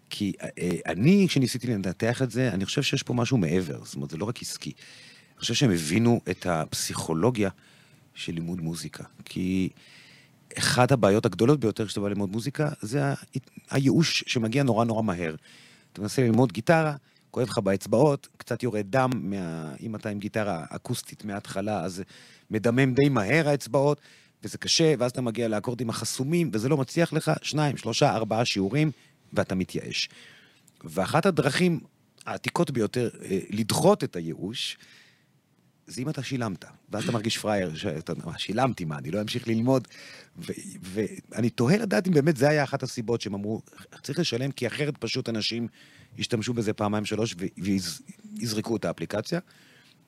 כי 0.09 0.33
אני, 0.85 1.25
כשניסיתי 1.29 1.67
לנתח 1.67 2.21
את 2.21 2.31
זה, 2.31 2.49
אני 2.53 2.65
חושב 2.65 2.81
שיש 2.81 3.03
פה 3.03 3.13
משהו 3.13 3.37
מעבר. 3.37 3.83
זאת 3.83 3.95
אומרת, 3.95 4.09
זה 4.09 4.17
לא 4.17 4.25
רק 4.25 4.41
עסקי. 4.41 4.71
אני 5.33 5.39
חושב 5.39 5.53
שהם 5.53 5.71
הבינו 5.71 6.21
את 6.29 6.45
הפסיכולוגיה 6.45 7.49
של 8.15 8.33
לימוד 8.33 8.61
מוזיקה. 8.61 9.03
כי 9.25 9.69
אחת 10.57 10.91
הבעיות 10.91 11.25
הגדולות 11.25 11.59
ביותר 11.59 11.85
כשאתה 11.85 12.01
בא 12.01 12.09
ללמוד 12.09 12.31
מוזיקה, 12.31 12.69
זה 12.81 13.01
הייאוש 13.71 14.23
שמגיע 14.27 14.63
נורא 14.63 14.85
נורא 14.85 15.01
מהר. 15.01 15.35
אתה 15.93 16.01
מנסה 16.01 16.21
ללמוד 16.21 16.51
גיטרה, 16.51 16.95
כואב 17.31 17.47
לך 17.47 17.57
באצבעות, 17.57 18.27
קצת 18.37 18.63
יורד 18.63 18.85
דם, 18.89 19.09
מה... 19.13 19.73
אם 19.81 19.95
אתה 19.95 20.09
עם 20.09 20.19
גיטרה 20.19 20.65
אקוסטית 20.69 21.25
מההתחלה, 21.25 21.83
אז 21.83 22.03
מדמם 22.51 22.93
די 22.93 23.09
מהר 23.09 23.49
האצבעות, 23.49 24.01
וזה 24.43 24.57
קשה, 24.57 24.93
ואז 24.99 25.11
אתה 25.11 25.21
מגיע 25.21 25.47
לאקורדים 25.47 25.89
החסומים, 25.89 26.49
וזה 26.53 26.69
לא 26.69 26.77
מצליח 26.77 27.13
לך, 27.13 27.31
שניים, 27.41 27.77
שלושה, 27.77 28.15
ארבעה 28.15 28.45
שיעורים, 28.45 28.91
ואתה 29.33 29.55
מתייאש. 29.55 30.09
ואחת 30.83 31.25
הדרכים 31.25 31.79
העתיקות 32.25 32.71
ביותר 32.71 33.09
אה, 33.23 33.39
לדחות 33.49 34.03
את 34.03 34.15
הייאוש, 34.15 34.77
זה 35.87 36.01
אם 36.01 36.09
אתה 36.09 36.23
שילמת, 36.23 36.65
ואז 36.89 37.03
אתה 37.03 37.11
מרגיש 37.11 37.37
פראייר, 37.37 37.75
שאתה, 37.75 38.13
מה, 38.25 38.37
שילמתי, 38.37 38.85
מה, 38.85 38.97
אני 38.97 39.11
לא 39.11 39.21
אמשיך 39.21 39.47
ללמוד. 39.47 39.87
ואני 40.81 41.49
תוהה 41.49 41.77
לדעת 41.77 42.07
אם 42.07 42.13
באמת 42.13 42.37
זה 42.37 42.49
היה 42.49 42.63
אחת 42.63 42.83
הסיבות 42.83 43.21
שהם 43.21 43.33
אמרו, 43.33 43.61
צריך 44.03 44.19
לשלם, 44.19 44.51
כי 44.51 44.67
אחרת 44.67 44.97
פשוט 44.97 45.29
אנשים 45.29 45.67
ישתמשו 46.17 46.53
בזה 46.53 46.73
פעמיים 46.73 47.05
שלוש 47.05 47.35
ויזרקו 47.57 48.75
את 48.75 48.85
האפליקציה. 48.85 49.39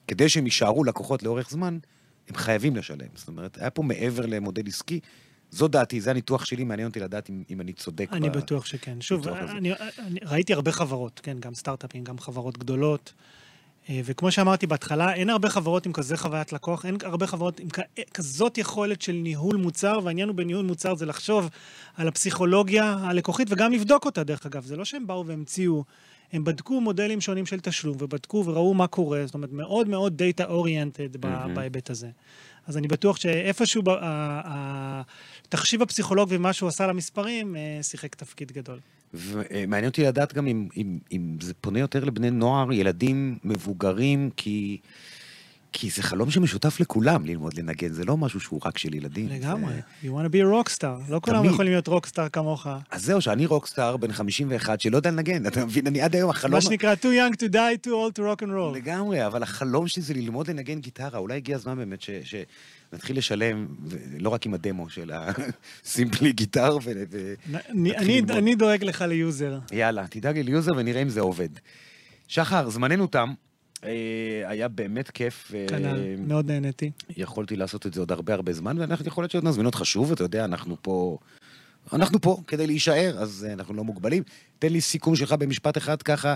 כדי 0.08 0.30
שהם 0.30 0.46
יישארו 0.46 0.84
לקוחות 0.84 1.24
לאורך 1.24 1.50
זמן, 1.50 1.78
הם 2.30 2.36
חייבים 2.36 2.76
לשלם. 2.76 3.08
זאת 3.16 3.28
אומרת, 3.28 3.58
היה 3.58 3.70
פה 3.70 3.84
מעבר 3.84 4.26
למודל 4.26 4.68
עסקי. 4.68 5.00
זו 5.52 5.68
דעתי, 5.68 6.02
זה 6.02 6.12
הניתוח 6.12 6.46
שלי, 6.46 6.64
מעניין 6.64 6.88
אותי 6.88 7.00
לדעת 7.00 7.30
אם, 7.30 7.44
אם 7.50 7.62
אני 7.62 7.74
צודק. 7.74 8.10
אני 8.12 8.30
ב... 8.30 8.38
בטוח 8.38 8.66
שכן. 8.66 9.02
שוב, 9.02 9.28
אני, 9.28 9.74
אני, 10.00 10.20
ראיתי 10.24 10.54
הרבה 10.54 10.72
חברות, 10.72 11.20
כן, 11.24 11.40
גם 11.40 11.54
סטארט-אפים, 11.54 12.04
גם 12.04 12.20
חברות 12.20 12.58
גדולות. 12.58 13.14
אה, 13.90 14.02
וכמו 14.06 14.32
שאמרתי 14.32 14.68
בהתחלה, 14.68 15.14
אין 15.14 15.30
הרבה 15.30 15.50
חברות 15.50 15.86
עם 15.86 15.94
כזה 15.94 16.18
חוויית 16.18 16.54
לקוח, 16.54 16.86
אין 16.86 16.98
הרבה 17.04 17.28
חברות 17.28 17.60
עם 17.60 17.68
כזאת 18.14 18.58
יכולת 18.58 19.02
של 19.02 19.12
ניהול 19.12 19.56
מוצר, 19.56 20.00
והעניין 20.04 20.28
הוא 20.28 20.36
בניהול 20.36 20.66
מוצר 20.66 20.96
זה 20.96 21.06
לחשוב 21.06 21.50
על 21.96 22.08
הפסיכולוגיה 22.08 22.96
הלקוחית 23.02 23.48
וגם 23.52 23.72
לבדוק 23.72 24.06
אותה, 24.06 24.24
דרך 24.24 24.46
אגב. 24.46 24.66
זה 24.66 24.76
לא 24.76 24.86
שהם 24.86 25.08
באו 25.08 25.26
והמציאו, 25.26 25.84
הם 26.34 26.44
בדקו 26.44 26.82
מודלים 26.82 27.22
שונים 27.22 27.46
של 27.46 27.60
תשלום, 27.60 27.98
ובדקו 28.00 28.44
וראו 28.46 28.74
מה 28.74 28.88
קורה, 28.88 29.26
זאת 29.26 29.36
אומרת, 29.36 29.52
מאוד 29.52 29.88
מאוד 29.88 30.18
דאטה 30.18 30.46
אוריינטד 30.46 31.16
mm-hmm. 31.16 31.50
בהיבט 31.54 31.90
הזה. 31.90 32.10
אז 32.68 32.78
אני 32.78 32.88
בטוח 32.88 33.18
שאיפשהו 33.18 33.84
התחשיב 35.46 35.82
הפסיכולוגי 35.82 36.36
ומה 36.36 36.54
שהוא 36.54 36.70
עשה 36.70 36.88
למספרים, 36.88 37.56
אה, 37.56 37.80
שיחק 37.82 38.16
תפקיד 38.16 38.52
גדול. 38.52 38.80
ומעניין 39.16 39.90
אותי 39.90 40.04
לדעת 40.04 40.34
גם 40.34 40.48
אם, 40.48 40.68
אם, 40.78 40.98
אם 41.12 41.38
זה 41.42 41.54
פונה 41.54 41.80
יותר 41.80 42.04
לבני 42.04 42.32
נוער, 42.32 42.74
ילדים, 42.74 43.38
מבוגרים, 43.44 44.30
כי... 44.38 44.78
כי 45.78 45.90
זה 45.90 46.04
חלום 46.04 46.32
שמשותף 46.32 46.80
לכולם 46.80 47.26
ללמוד 47.26 47.54
לנגן, 47.54 47.94
זה 47.94 48.06
לא 48.06 48.18
משהו 48.18 48.40
שהוא 48.40 48.62
רק 48.66 48.78
של 48.78 48.94
ילדים. 48.94 49.30
לגמרי, 49.30 49.74
זה... 49.74 49.80
you 50.04 50.12
want 50.12 50.26
to 50.26 50.32
be 50.32 50.38
a 50.38 50.70
rockstar, 50.70 51.12
לא 51.12 51.20
כולם 51.24 51.46
יכולים 51.46 51.72
להיות 51.72 51.88
rockstar 51.88 52.30
כמוך. 52.30 52.68
אז 52.92 53.06
זהו, 53.06 53.22
שאני 53.22 53.46
rockstar 53.46 53.98
בן 53.98 54.12
51 54.12 54.82
שלא 54.82 54.98
יודע 54.98 55.12
לנגן, 55.12 55.48
אתה 55.48 55.66
מבין, 55.66 55.88
אני 55.88 56.02
עד 56.02 56.16
היום 56.16 56.30
החלום... 56.30 56.54
מה 56.54 56.62
שנקרא, 56.62 56.94
too 56.94 57.06
young 57.06 57.36
to 57.36 57.52
die, 57.52 57.88
too 57.88 57.90
old 57.90 58.18
to 58.18 58.20
rock 58.20 58.42
and 58.42 58.50
roll. 58.50 58.76
לגמרי, 58.76 59.26
אבל 59.26 59.44
החלום 59.44 59.88
שלי 59.88 60.02
זה 60.02 60.14
ללמוד 60.14 60.50
לנגן 60.50 60.80
גיטרה, 60.80 61.20
אולי 61.20 61.36
הגיע 61.36 61.56
הזמן 61.56 61.78
באמת 61.78 62.02
ש... 62.02 62.10
ש... 62.24 62.36
נתחיל 62.94 63.18
לשלם, 63.18 63.68
לא 64.20 64.30
רק 64.30 64.46
עם 64.46 64.54
הדמו 64.54 64.90
של 64.90 65.12
ה 65.84 65.91
Simply 65.91 66.32
Guitar, 66.32 66.78
ו... 66.84 66.92
אני 68.30 68.56
דואג 68.56 68.84
לך 68.84 69.02
ל 69.02 69.12
user. 69.12 69.60
יאללה, 69.72 70.06
תדאג 70.10 70.36
לי 70.36 70.44
ל 70.44 70.49
user 70.49 70.72
ונראה 70.78 71.02
אם 71.02 71.10
זה 71.10 71.22
עובד. 71.22 71.50
שחר, 72.28 72.70
זמננו 72.70 73.08
תם. 73.08 73.34
אה, 73.84 74.44
היה 74.46 74.68
באמת 74.68 75.10
כיף. 75.12 75.52
כנ"ל, 75.68 76.16
מאוד 76.28 76.52
נהניתי. 76.52 76.92
יכולתי 77.18 77.56
לעשות 77.56 77.86
את 77.86 77.94
זה 77.94 78.00
עוד 78.00 78.12
הרבה 78.12 78.34
הרבה 78.34 78.54
זמן, 78.54 78.80
ואנחנו 78.80 79.08
יכול 79.08 79.24
להיות 79.24 79.32
שעוד 79.32 79.44
נזמין 79.44 79.66
אותך 79.66 79.82
שוב, 79.84 80.12
אתה 80.12 80.24
יודע, 80.24 80.46
אנחנו 80.46 80.78
פה... 80.82 81.18
אנחנו 81.94 82.22
פה 82.22 82.38
כדי 82.48 82.68
להישאר, 82.68 83.18
אז 83.18 83.46
אה, 83.48 83.54
אנחנו 83.54 83.74
לא 83.74 83.84
מוגבלים. 83.84 84.24
תן 84.60 84.72
לי 84.72 84.82
סיכום 84.82 85.16
שלך 85.16 85.32
במשפט 85.34 85.78
אחד 85.78 86.02
ככה, 86.02 86.36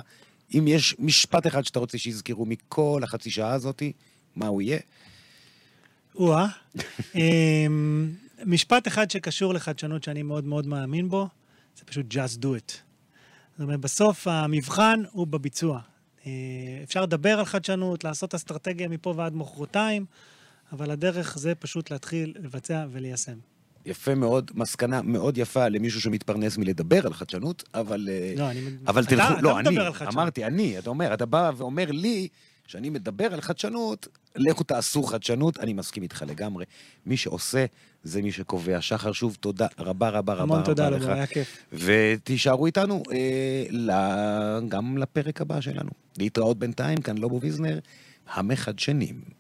אם 0.54 0.66
יש 0.68 0.96
משפט 1.00 1.48
אחד 1.48 1.66
שאתה 1.66 1.80
רוצה 1.80 1.98
שיזכרו 1.98 2.46
מכל 2.46 3.02
החצי 3.04 3.32
שעה 3.32 3.54
הזאתי, 3.54 3.92
מה 4.36 4.48
הוא 4.48 4.62
יהיה? 4.62 4.80
או-אה. 6.16 6.48
אמ, 7.16 8.12
משפט 8.46 8.88
אחד 8.88 9.12
שקשור 9.12 9.54
לחדשנות 9.54 10.04
שאני 10.04 10.24
מאוד 10.24 10.46
מאוד 10.46 10.68
מאמין 10.68 11.10
בו, 11.10 11.28
זה 11.78 11.84
פשוט 11.86 12.14
just 12.14 12.38
do 12.38 12.46
it. 12.46 12.74
זאת 13.52 13.64
אומרת, 13.64 13.80
בסוף 13.80 14.28
המבחן 14.28 15.00
הוא 15.12 15.28
בביצוע. 15.28 15.80
אה, 16.26 16.32
אפשר 16.84 17.02
לדבר 17.02 17.40
על 17.40 17.46
חדשנות, 17.46 18.04
לעשות 18.04 18.36
אסטרטגיה 18.36 18.88
מפה 18.88 19.14
ועד 19.18 19.36
מחרתיים, 19.36 20.06
אבל 20.72 20.92
הדרך 20.92 21.38
זה 21.38 21.56
פשוט 21.56 21.92
להתחיל 21.92 22.34
לבצע 22.40 22.86
וליישם. 22.92 23.38
יפה 23.86 24.16
מאוד, 24.16 24.52
מסקנה 24.56 25.02
מאוד 25.02 25.38
יפה 25.38 25.68
למישהו 25.68 26.02
שמתפרנס 26.02 26.58
מלדבר 26.58 27.06
על 27.06 27.14
חדשנות, 27.14 27.64
אבל... 27.74 28.10
אה, 28.12 28.34
לא, 28.38 28.52
אני... 28.52 28.62
אבל 28.88 29.04
אתה, 29.04 29.10
תלכו, 29.10 29.34
אתה 29.34 29.42
לא, 29.42 29.60
אני, 29.60 29.78
אמרתי, 30.08 30.46
אני, 30.46 30.80
אתה 30.80 30.90
אומר, 30.90 31.14
אתה 31.14 31.26
בא 31.26 31.52
ואומר 31.58 31.92
לי, 31.92 32.28
כשאני 32.66 32.90
מדבר 32.90 33.34
על 33.34 33.42
חדשנות, 33.42 34.08
לכו 34.36 34.64
תעשו 34.64 35.04
חדשנות, 35.04 35.60
אני 35.60 35.74
מסכים 35.74 36.04
איתך 36.04 36.24
לגמרי. 36.28 36.66
מי 37.06 37.18
שעושה, 37.18 37.66
זה 38.04 38.22
מי 38.22 38.32
שקובע. 38.32 38.82
שחר, 38.82 39.12
שוב, 39.12 39.38
תודה 39.40 39.68
רבה 39.80 40.10
רבה 40.10 40.34
רבה 40.34 40.44
המון 40.44 40.64
תודה 40.64 40.90
לך. 40.90 41.08
היה 41.08 41.28
כיף. 41.28 41.58
ותישארו 41.74 42.66
איתנו 42.66 43.04
אה, 43.12 44.60
גם 44.68 44.98
לפרק 44.98 45.42
הבא 45.42 45.62
שלנו. 45.62 45.90
להתראות 46.18 46.60
בינתיים, 46.60 46.98
כאן 46.98 47.18
לובו 47.18 47.42
ויזנר, 47.42 47.80
המחדשנים. 48.34 49.39